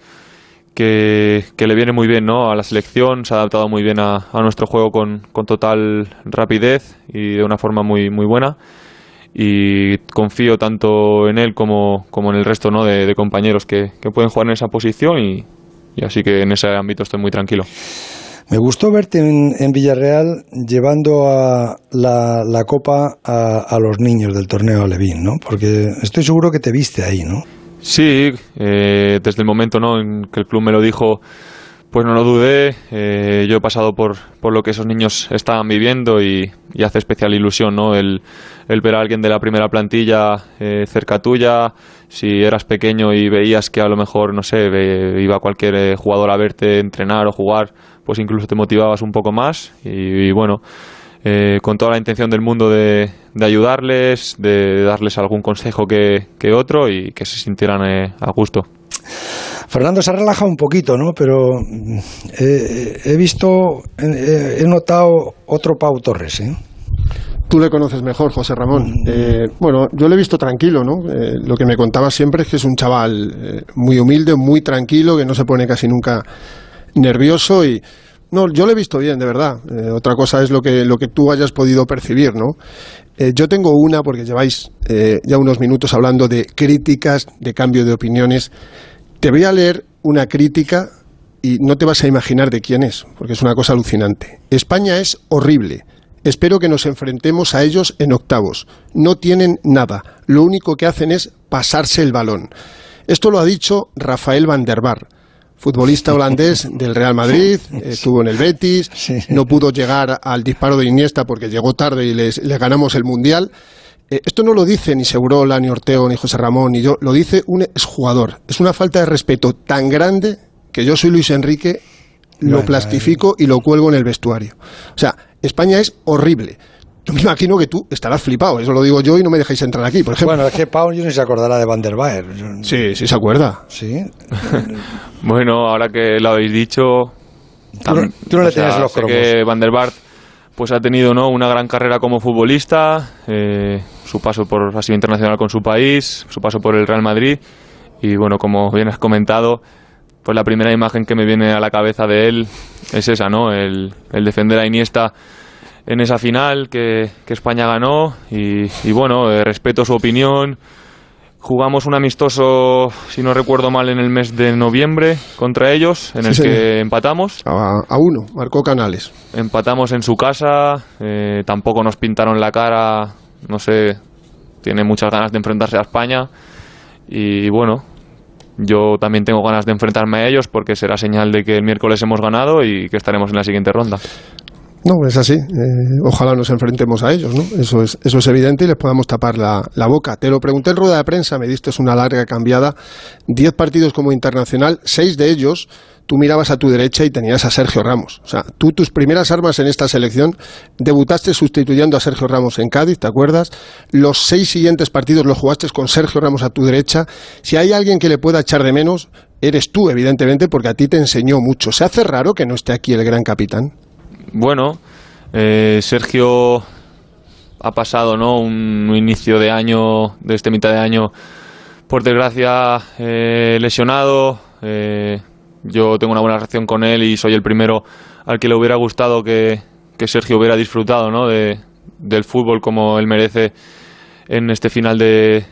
que, 0.73 1.43
que, 1.57 1.67
le 1.67 1.75
viene 1.75 1.91
muy 1.91 2.07
bien 2.07 2.25
¿no? 2.25 2.51
a 2.51 2.55
la 2.55 2.63
selección, 2.63 3.25
se 3.25 3.33
ha 3.33 3.37
adaptado 3.37 3.67
muy 3.67 3.83
bien 3.83 3.99
a, 3.99 4.27
a 4.31 4.41
nuestro 4.41 4.65
juego 4.65 4.91
con, 4.91 5.23
con, 5.31 5.45
total 5.45 6.07
rapidez 6.25 6.97
y 7.07 7.35
de 7.35 7.43
una 7.43 7.57
forma 7.57 7.83
muy, 7.83 8.09
muy 8.09 8.25
buena 8.25 8.57
y 9.33 9.97
confío 10.13 10.57
tanto 10.57 11.27
en 11.29 11.37
él 11.37 11.53
como, 11.53 12.05
como 12.09 12.31
en 12.31 12.37
el 12.37 12.45
resto 12.45 12.71
¿no? 12.71 12.83
de, 12.83 13.13
compañeros 13.15 13.65
que, 13.65 13.91
que, 14.01 14.09
pueden 14.09 14.29
jugar 14.29 14.47
en 14.47 14.53
esa 14.53 14.67
posición 14.67 15.19
y, 15.19 15.43
y 15.95 16.05
así 16.05 16.23
que 16.23 16.41
en 16.41 16.51
ese 16.51 16.69
ámbito 16.69 17.03
estoy 17.03 17.19
muy 17.19 17.31
tranquilo. 17.31 17.63
Me 18.51 18.57
gustó 18.57 18.91
verte 18.91 19.19
en, 19.19 19.53
en 19.59 19.71
Villarreal 19.71 20.43
llevando 20.51 21.27
a 21.27 21.75
la, 21.91 22.63
copa 22.65 23.17
a, 23.23 23.59
a, 23.59 23.79
los 23.79 23.99
niños 23.99 24.33
del 24.33 24.47
torneo 24.47 24.87
Levín, 24.87 25.23
¿no? 25.23 25.33
Porque 25.43 25.85
estoy 26.01 26.23
seguro 26.23 26.49
que 26.49 26.59
te 26.59 26.71
viste 26.71 27.03
ahí, 27.03 27.23
¿no? 27.23 27.43
Sí, 27.79 28.31
eh, 28.57 29.19
desde 29.23 29.41
el 29.41 29.45
momento 29.45 29.79
¿no? 29.79 29.99
en 29.99 30.23
que 30.31 30.41
el 30.41 30.45
club 30.47 30.63
me 30.63 30.71
lo 30.71 30.81
dijo, 30.81 31.21
pues 31.91 32.05
no 32.05 32.13
lo 32.13 32.23
dudé. 32.23 32.75
Eh, 32.91 33.47
yo 33.49 33.57
he 33.57 33.61
pasado 33.61 33.93
por, 33.93 34.17
por 34.41 34.53
lo 34.53 34.61
que 34.61 34.71
esos 34.71 34.85
niños 34.85 35.29
estaban 35.31 35.67
viviendo 35.67 36.21
y, 36.21 36.51
hace 36.83 36.99
especial 36.99 37.33
ilusión 37.33 37.75
¿no? 37.75 37.95
el, 37.95 38.21
el, 38.67 38.81
ver 38.81 38.95
a 38.95 38.99
alguien 38.99 39.21
de 39.21 39.29
la 39.29 39.39
primera 39.39 39.69
plantilla 39.69 40.35
eh, 40.59 40.85
cerca 40.87 41.19
tuya. 41.19 41.73
Si 42.09 42.27
eras 42.27 42.65
pequeño 42.65 43.13
y 43.13 43.29
veías 43.29 43.69
que 43.69 43.81
a 43.81 43.87
lo 43.87 43.95
mejor, 43.95 44.33
no 44.33 44.43
sé, 44.43 44.67
iba 45.19 45.39
cualquier 45.39 45.75
eh, 45.75 45.95
jugador 45.95 46.31
a 46.31 46.37
verte 46.37 46.79
entrenar 46.79 47.27
o 47.27 47.31
jugar, 47.31 47.73
pues 48.09 48.17
incluso 48.17 48.47
te 48.47 48.55
motivabas 48.55 49.03
un 49.03 49.11
poco 49.11 49.31
más. 49.31 49.71
Y, 49.85 50.29
y 50.29 50.31
bueno, 50.31 50.63
eh, 51.23 51.59
con 51.61 51.77
toda 51.77 51.91
la 51.91 51.97
intención 51.99 52.27
del 52.27 52.41
mundo 52.41 52.67
de, 52.67 53.07
de, 53.35 53.45
ayudarles, 53.45 54.35
de 54.39 54.81
darles 54.81 55.19
algún 55.19 55.43
consejo 55.43 55.85
que, 55.85 56.25
que 56.39 56.51
otro 56.51 56.89
y 56.89 57.11
que 57.11 57.23
se 57.23 57.37
sintieran 57.37 57.83
eh, 57.87 58.15
a 58.19 58.31
gusto. 58.31 58.61
Fernando 59.67 60.01
se 60.01 60.09
ha 60.09 60.15
relajado 60.15 60.49
un 60.49 60.55
poquito, 60.55 60.97
¿no? 60.97 61.11
Pero 61.15 61.59
eh, 62.39 62.99
he 63.05 63.15
visto, 63.15 63.83
he, 63.99 64.63
he, 64.63 64.67
notado 64.67 65.35
otro 65.45 65.75
Pau 65.75 65.99
Torres, 65.99 66.39
¿eh? 66.39 66.55
Tú 67.47 67.59
le 67.59 67.69
conoces 67.69 68.03
mejor, 68.03 68.31
José 68.31 68.53
Ramón. 68.55 68.93
Eh, 69.07 69.47
bueno, 69.59 69.87
yo 69.93 70.07
le 70.07 70.13
he 70.13 70.17
visto 70.17 70.37
tranquilo, 70.37 70.83
¿no? 70.83 71.11
Eh, 71.11 71.33
lo 71.43 71.55
que 71.55 71.65
me 71.65 71.75
contaba 71.75 72.11
siempre 72.11 72.43
es 72.43 72.49
que 72.49 72.55
es 72.55 72.63
un 72.63 72.75
chaval 72.75 73.31
eh, 73.35 73.61
muy 73.75 73.97
humilde, 73.97 74.35
muy 74.35 74.61
tranquilo, 74.61 75.17
que 75.17 75.25
no 75.25 75.33
se 75.33 75.45
pone 75.45 75.65
casi 75.65 75.87
nunca 75.87 76.23
nervioso 76.95 77.65
y... 77.65 77.81
No, 78.31 78.45
yo 78.53 78.67
lo 78.67 78.73
he 78.73 78.75
visto 78.75 78.99
bien, 78.99 79.17
de 79.17 79.25
verdad. 79.25 79.57
Eh, 79.71 79.89
otra 79.89 80.13
cosa 80.13 80.43
es 80.43 80.51
lo 80.51 80.61
que, 80.61 80.85
lo 80.85 80.97
que 80.97 81.07
tú 81.07 81.31
hayas 81.31 81.51
podido 81.51 81.85
percibir, 81.87 82.35
¿no? 82.35 82.57
Eh, 83.17 83.33
yo 83.33 83.49
tengo 83.49 83.71
una, 83.71 84.03
porque 84.03 84.23
lleváis 84.23 84.69
eh, 84.87 85.17
ya 85.25 85.39
unos 85.39 85.59
minutos 85.59 85.93
hablando 85.95 86.27
de 86.27 86.45
críticas, 86.45 87.25
de 87.39 87.53
cambio 87.55 87.85
de 87.85 87.93
opiniones. 87.93 88.51
Te 89.19 89.31
voy 89.31 89.45
a 89.45 89.51
leer 89.51 89.83
una 90.03 90.27
crítica 90.27 90.89
y 91.41 91.57
no 91.59 91.75
te 91.75 91.85
vas 91.85 92.03
a 92.03 92.07
imaginar 92.07 92.51
de 92.51 92.61
quién 92.61 92.83
es, 92.83 93.05
porque 93.17 93.33
es 93.33 93.41
una 93.41 93.55
cosa 93.55 93.73
alucinante. 93.73 94.39
España 94.51 94.99
es 94.99 95.17
horrible. 95.29 95.83
Espero 96.23 96.59
que 96.59 96.69
nos 96.69 96.85
enfrentemos 96.85 97.55
a 97.55 97.63
ellos 97.63 97.95
en 97.97 98.13
octavos. 98.13 98.67
No 98.93 99.15
tienen 99.15 99.59
nada. 99.63 100.03
Lo 100.27 100.43
único 100.43 100.75
que 100.75 100.85
hacen 100.85 101.11
es 101.11 101.31
pasarse 101.49 102.03
el 102.03 102.11
balón. 102.11 102.49
Esto 103.07 103.31
lo 103.31 103.39
ha 103.39 103.45
dicho 103.45 103.89
Rafael 103.95 104.45
van 104.45 104.65
der 104.65 104.81
Bar 104.81 105.07
futbolista 105.59 106.13
holandés 106.13 106.67
del 106.71 106.95
Real 106.95 107.13
Madrid, 107.13 107.59
estuvo 107.83 108.21
en 108.21 108.29
el 108.29 108.37
Betis, 108.37 108.89
no 109.29 109.45
pudo 109.45 109.71
llegar 109.71 110.19
al 110.23 110.43
disparo 110.43 110.77
de 110.77 110.85
Iniesta 110.85 111.25
porque 111.25 111.49
llegó 111.49 111.73
tarde 111.73 112.05
y 112.05 112.13
les, 112.13 112.41
les 112.41 112.57
ganamos 112.57 112.95
el 112.95 113.03
Mundial. 113.03 113.51
Eh, 114.09 114.21
esto 114.25 114.41
no 114.41 114.53
lo 114.53 114.65
dice 114.65 114.95
ni 114.95 115.05
Segurola, 115.05 115.59
ni 115.59 115.69
Orteo, 115.69 116.07
ni 116.09 116.15
José 116.15 116.37
Ramón, 116.37 116.71
ni 116.71 116.81
yo, 116.81 116.97
lo 117.01 117.13
dice 117.13 117.43
un 117.45 117.61
exjugador. 117.61 118.41
Es 118.47 118.59
una 118.59 118.73
falta 118.73 118.99
de 118.99 119.05
respeto 119.05 119.53
tan 119.53 119.89
grande 119.89 120.37
que 120.71 120.85
yo 120.85 120.95
soy 120.95 121.11
Luis 121.11 121.29
Enrique, 121.29 121.81
lo 122.39 122.51
bueno, 122.51 122.65
plastifico 122.65 123.35
y 123.37 123.45
lo 123.45 123.59
cuelgo 123.59 123.89
en 123.89 123.95
el 123.95 124.03
vestuario. 124.03 124.55
O 124.95 124.97
sea, 124.97 125.15
España 125.41 125.79
es 125.79 125.93
horrible. 126.05 126.57
Yo 127.05 127.13
me 127.13 127.21
imagino 127.21 127.57
que 127.57 127.67
tú 127.67 127.87
estarás 127.89 128.21
flipado, 128.21 128.59
eso 128.59 128.71
lo 128.71 128.83
digo 128.83 129.01
yo 129.01 129.17
y 129.17 129.23
no 129.23 129.29
me 129.29 129.37
dejáis 129.37 129.61
entrar 129.61 129.85
aquí, 129.85 130.03
por 130.03 130.13
ejemplo. 130.13 130.35
Bueno, 130.35 130.47
es 130.47 130.53
que 130.53 130.67
Pau 130.67 130.91
yo 130.91 131.03
ni 131.03 131.11
se 131.11 131.21
acordará 131.21 131.57
de 131.57 131.65
Van 131.65 131.81
der 131.81 131.95
Baer. 131.95 132.25
Sí, 132.61 132.93
sí 132.95 133.07
se 133.07 133.15
acuerda. 133.15 133.63
Sí. 133.67 134.03
bueno, 135.23 135.69
ahora 135.69 135.89
que 135.89 136.19
lo 136.19 136.29
habéis 136.29 136.51
dicho... 136.51 136.83
Tú, 137.83 137.95
no, 137.95 138.01
tú 138.29 138.37
no 138.37 138.43
le 138.43 138.51
tienes 138.51 138.77
los 138.79 138.91
cromos. 138.91 139.11
que 139.11 139.43
Van 139.43 139.59
der 139.59 139.71
Baer 139.71 139.91
pues 140.59 140.73
ha 140.73 140.81
tenido 140.81 141.13
¿no? 141.13 141.29
una 141.29 141.47
gran 141.47 141.69
carrera 141.69 141.99
como 141.99 142.19
futbolista, 142.19 143.11
eh, 143.27 143.81
su 144.03 144.19
paso 144.19 144.43
por 144.43 144.75
ha 144.75 144.81
sido 144.81 144.95
internacional 144.95 145.37
con 145.37 145.47
su 145.47 145.59
país, 145.61 146.25
su 146.27 146.41
paso 146.41 146.59
por 146.59 146.75
el 146.75 146.85
Real 146.85 147.01
Madrid 147.01 147.39
y 148.01 148.17
bueno, 148.17 148.37
como 148.37 148.69
bien 148.69 148.89
has 148.89 148.97
comentado, 148.97 149.61
pues 150.21 150.35
la 150.35 150.43
primera 150.43 150.73
imagen 150.73 151.05
que 151.05 151.15
me 151.15 151.25
viene 151.25 151.53
a 151.53 151.61
la 151.61 151.69
cabeza 151.69 152.07
de 152.07 152.27
él 152.27 152.47
es 152.91 153.07
esa, 153.07 153.29
¿no? 153.29 153.53
El, 153.53 153.93
el 154.11 154.25
defender 154.25 154.59
a 154.59 154.65
Iniesta 154.65 155.13
en 155.85 156.01
esa 156.01 156.17
final 156.17 156.69
que, 156.69 157.09
que 157.25 157.33
España 157.33 157.67
ganó 157.67 158.13
y, 158.31 158.65
y 158.87 158.91
bueno, 158.91 159.31
eh, 159.31 159.43
respeto 159.43 159.85
su 159.85 159.93
opinión. 159.93 160.57
Jugamos 161.41 161.85
un 161.85 161.95
amistoso, 161.95 162.89
si 163.07 163.23
no 163.23 163.33
recuerdo 163.33 163.71
mal, 163.71 163.87
en 163.87 163.97
el 163.97 164.09
mes 164.09 164.35
de 164.35 164.55
noviembre 164.57 165.17
contra 165.37 165.71
ellos, 165.71 166.13
en 166.15 166.33
sí, 166.33 166.41
el 166.41 166.47
que 166.47 166.79
empatamos. 166.81 167.41
A, 167.45 167.79
a, 167.87 167.97
uno, 167.97 168.25
marcó 168.35 168.61
Canales. 168.61 169.13
Empatamos 169.33 169.93
en 169.93 170.01
su 170.01 170.17
casa, 170.17 170.83
eh, 170.99 171.43
tampoco 171.45 171.81
nos 171.81 171.95
pintaron 171.95 172.41
la 172.41 172.51
cara, 172.51 173.13
no 173.47 173.57
sé, 173.57 173.97
tiene 174.61 174.83
muchas 174.83 175.11
ganas 175.11 175.31
de 175.31 175.37
enfrentarse 175.37 175.77
a 175.77 175.81
España. 175.81 176.29
Y 177.07 177.49
bueno, 177.49 177.85
yo 178.57 178.97
también 178.99 179.23
tengo 179.23 179.41
ganas 179.41 179.65
de 179.65 179.71
enfrentarme 179.71 180.17
a 180.17 180.27
ellos 180.27 180.49
porque 180.49 180.75
será 180.75 180.97
señal 180.97 181.31
de 181.31 181.43
que 181.45 181.55
el 181.55 181.63
miércoles 181.63 182.01
hemos 182.01 182.19
ganado 182.19 182.61
y 182.63 182.89
que 182.89 182.97
estaremos 182.97 183.29
en 183.31 183.37
la 183.37 183.43
siguiente 183.43 183.71
ronda. 183.71 183.97
No, 184.83 185.05
es 185.07 185.17
así. 185.17 185.33
Eh, 185.33 185.99
ojalá 186.03 186.35
nos 186.35 186.49
enfrentemos 186.49 187.03
a 187.03 187.11
ellos, 187.11 187.35
¿no? 187.35 187.43
Eso 187.59 187.83
es, 187.83 187.97
eso 188.03 188.17
es 188.19 188.27
evidente 188.27 188.63
y 188.63 188.67
les 188.67 188.77
podamos 188.77 189.07
tapar 189.07 189.37
la, 189.37 189.69
la, 189.75 189.87
boca. 189.87 190.15
Te 190.15 190.29
lo 190.29 190.39
pregunté 190.39 190.69
en 190.71 190.77
rueda 190.77 190.97
de 190.97 191.03
prensa, 191.03 191.37
me 191.37 191.47
diste 191.47 191.69
una 191.79 191.95
larga 191.95 192.25
cambiada. 192.25 192.75
Diez 193.27 193.53
partidos 193.53 193.93
como 193.93 194.11
internacional, 194.11 194.79
seis 194.83 195.17
de 195.17 195.29
ellos 195.29 195.67
tú 196.09 196.17
mirabas 196.17 196.49
a 196.49 196.57
tu 196.57 196.69
derecha 196.69 197.05
y 197.05 197.11
tenías 197.11 197.45
a 197.45 197.51
Sergio 197.51 197.83
Ramos. 197.83 198.19
O 198.23 198.27
sea, 198.27 198.43
tú 198.57 198.71
tus 198.71 198.89
primeras 198.89 199.29
armas 199.29 199.59
en 199.59 199.67
esta 199.67 199.87
selección 199.87 200.35
debutaste 200.79 201.35
sustituyendo 201.35 201.97
a 201.97 201.99
Sergio 201.99 202.27
Ramos 202.27 202.57
en 202.57 202.69
Cádiz, 202.69 202.97
¿te 202.97 203.05
acuerdas? 203.05 203.51
Los 203.91 204.25
seis 204.25 204.49
siguientes 204.49 204.89
partidos 204.89 205.27
los 205.27 205.37
jugaste 205.37 205.69
con 205.69 205.87
Sergio 205.87 206.19
Ramos 206.19 206.41
a 206.41 206.49
tu 206.49 206.65
derecha. 206.65 207.05
Si 207.43 207.57
hay 207.57 207.73
alguien 207.73 207.99
que 207.99 208.09
le 208.09 208.17
pueda 208.17 208.39
echar 208.39 208.63
de 208.63 208.73
menos, 208.73 209.09
eres 209.39 209.71
tú, 209.71 209.91
evidentemente, 209.91 210.47
porque 210.47 210.69
a 210.69 210.73
ti 210.73 210.87
te 210.87 210.97
enseñó 210.97 211.41
mucho. 211.41 211.71
¿Se 211.71 211.83
hace 211.83 212.03
raro 212.03 212.33
que 212.33 212.47
no 212.47 212.55
esté 212.55 212.73
aquí 212.73 212.93
el 212.93 213.03
gran 213.03 213.21
capitán? 213.21 213.73
Bueno, 214.33 214.79
eh, 215.33 215.79
Sergio 215.81 216.63
ha 217.61 217.71
pasado 217.71 218.17
¿no? 218.17 218.39
un, 218.39 218.93
inicio 218.95 219.39
de 219.39 219.51
año, 219.51 220.15
de 220.19 220.35
este 220.35 220.51
mitad 220.51 220.71
de 220.71 220.79
año, 220.79 221.11
por 221.87 222.03
desgracia, 222.03 222.79
eh, 222.97 223.57
lesionado. 223.59 224.39
Eh, 224.61 225.21
yo 225.63 225.97
tengo 225.97 226.11
una 226.11 226.21
buena 226.21 226.37
relación 226.37 226.65
con 226.65 226.83
él 226.83 227.03
y 227.03 227.17
soy 227.17 227.33
el 227.33 227.41
primero 227.41 227.83
al 228.25 228.39
que 228.39 228.47
le 228.47 228.55
hubiera 228.55 228.75
gustado 228.75 229.23
que, 229.23 229.61
que 229.97 230.07
Sergio 230.07 230.37
hubiera 230.37 230.55
disfrutado 230.55 231.11
¿no? 231.11 231.27
de, 231.27 231.59
del 231.97 232.23
fútbol 232.23 232.61
como 232.61 232.99
él 232.99 233.07
merece 233.07 233.53
en 234.27 234.49
este 234.49 234.69
final 234.69 234.97
de, 234.97 235.45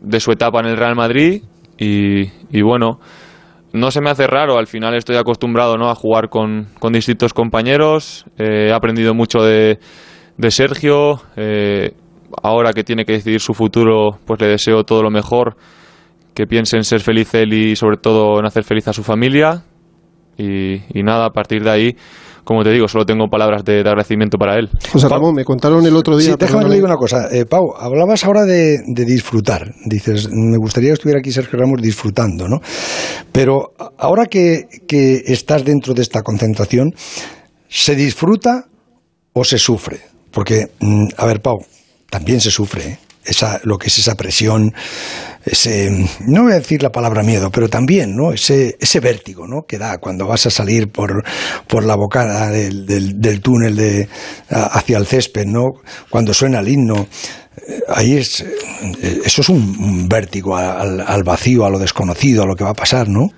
de 0.00 0.20
su 0.20 0.32
etapa 0.32 0.60
en 0.60 0.66
el 0.66 0.76
Real 0.76 0.96
Madrid. 0.96 1.42
Y, 1.78 2.60
bueno, 2.60 3.00
no 3.72 3.90
se 3.90 4.00
me 4.00 4.10
hace 4.10 4.26
raro, 4.26 4.58
al 4.58 4.66
final 4.66 4.94
estoy 4.94 5.16
acostumbrado 5.16 5.76
¿no? 5.76 5.90
a 5.90 5.94
jugar 5.94 6.28
con, 6.28 6.68
con 6.78 6.92
distintos 6.92 7.32
compañeros, 7.32 8.24
eh, 8.38 8.68
he 8.68 8.72
aprendido 8.72 9.14
mucho 9.14 9.40
de, 9.42 9.78
de 10.36 10.50
Sergio, 10.50 11.20
eh, 11.36 11.92
ahora 12.42 12.72
que 12.72 12.84
tiene 12.84 13.04
que 13.04 13.12
decidir 13.14 13.40
su 13.40 13.54
futuro, 13.54 14.18
pues 14.24 14.40
le 14.40 14.48
deseo 14.48 14.84
todo 14.84 15.02
lo 15.02 15.10
mejor, 15.10 15.56
que 16.34 16.46
piense 16.46 16.76
en 16.76 16.84
ser 16.84 17.00
feliz 17.00 17.34
él 17.34 17.52
y 17.52 17.76
sobre 17.76 17.96
todo 17.96 18.38
en 18.38 18.46
hacer 18.46 18.64
feliz 18.64 18.88
a 18.88 18.92
su 18.92 19.02
familia. 19.02 19.62
Y, 20.36 20.76
y 20.98 21.02
nada, 21.02 21.26
a 21.26 21.30
partir 21.30 21.62
de 21.62 21.70
ahí 21.70 21.96
como 22.44 22.62
te 22.62 22.70
digo, 22.70 22.88
solo 22.88 23.04
tengo 23.04 23.28
palabras 23.28 23.64
de, 23.64 23.80
agradecimiento 23.80 24.38
para 24.38 24.58
él. 24.58 24.68
José 24.92 25.08
Ramón, 25.08 25.34
me 25.34 25.44
contaron 25.44 25.84
el 25.86 25.94
otro 25.96 26.16
día. 26.16 26.32
Sí, 26.32 26.36
déjame 26.38 26.64
que 26.64 26.68
le 26.70 26.74
diga 26.76 26.86
una 26.86 26.96
cosa. 26.96 27.28
Eh, 27.30 27.44
Pau, 27.44 27.74
hablabas 27.78 28.24
ahora 28.24 28.44
de, 28.44 28.78
disfrutar. 28.86 29.72
Dices, 29.84 30.28
me 30.30 30.56
gustaría 30.58 30.90
que 30.90 30.94
estuviera 30.94 31.20
aquí 31.20 31.32
Sergio 31.32 31.58
Ramos 31.58 31.80
disfrutando, 31.80 32.48
¿no? 32.48 32.60
Pero 33.32 33.72
ahora 33.98 34.26
que, 34.26 34.66
que 34.86 35.22
estás 35.26 35.64
dentro 35.64 35.94
de 35.94 36.02
esta 36.02 36.22
concentración, 36.22 36.94
¿se 37.68 37.94
disfruta 37.94 38.66
o 39.32 39.44
se 39.44 39.58
sufre? 39.58 40.00
Porque, 40.30 40.70
mm, 40.80 41.08
a 41.16 41.26
ver, 41.26 41.40
Pau, 41.40 41.58
también 42.10 42.40
se 42.40 42.50
sufre, 42.50 42.84
¿eh? 42.84 42.98
Esa, 43.24 43.60
lo 43.64 43.78
que 43.78 43.88
es 43.88 43.98
esa 43.98 44.14
presión, 44.14 44.72
ese, 45.44 45.90
no 46.26 46.42
voy 46.44 46.52
a 46.52 46.56
decir 46.56 46.82
la 46.82 46.90
palabra 46.90 47.22
miedo, 47.22 47.50
pero 47.50 47.68
también, 47.68 48.14
¿no? 48.14 48.32
Ese, 48.32 48.76
ese 48.78 49.00
vértigo, 49.00 49.46
¿no? 49.46 49.62
Que 49.66 49.78
da 49.78 49.98
cuando 49.98 50.26
vas 50.26 50.46
a 50.46 50.50
salir 50.50 50.88
por, 50.90 51.24
por 51.66 51.84
la 51.84 51.96
bocada 51.96 52.50
del, 52.50 52.86
del, 52.86 53.40
túnel 53.40 53.76
de, 53.76 54.08
hacia 54.48 54.98
el 54.98 55.06
césped, 55.06 55.46
¿no? 55.46 55.68
Cuando 56.10 56.34
suena 56.34 56.60
el 56.60 56.68
himno. 56.68 57.06
Eh, 57.66 57.80
ahí 57.88 58.16
es, 58.16 58.42
eh, 58.42 59.20
eso 59.24 59.40
es 59.40 59.48
un, 59.48 60.08
vértigo 60.08 60.56
al, 60.56 61.00
al, 61.00 61.22
vacío, 61.24 61.64
a 61.64 61.70
lo 61.70 61.78
desconocido, 61.78 62.42
a 62.42 62.46
lo 62.46 62.54
que 62.54 62.64
va 62.64 62.70
a 62.70 62.74
pasar, 62.74 63.08
¿no? 63.08 63.28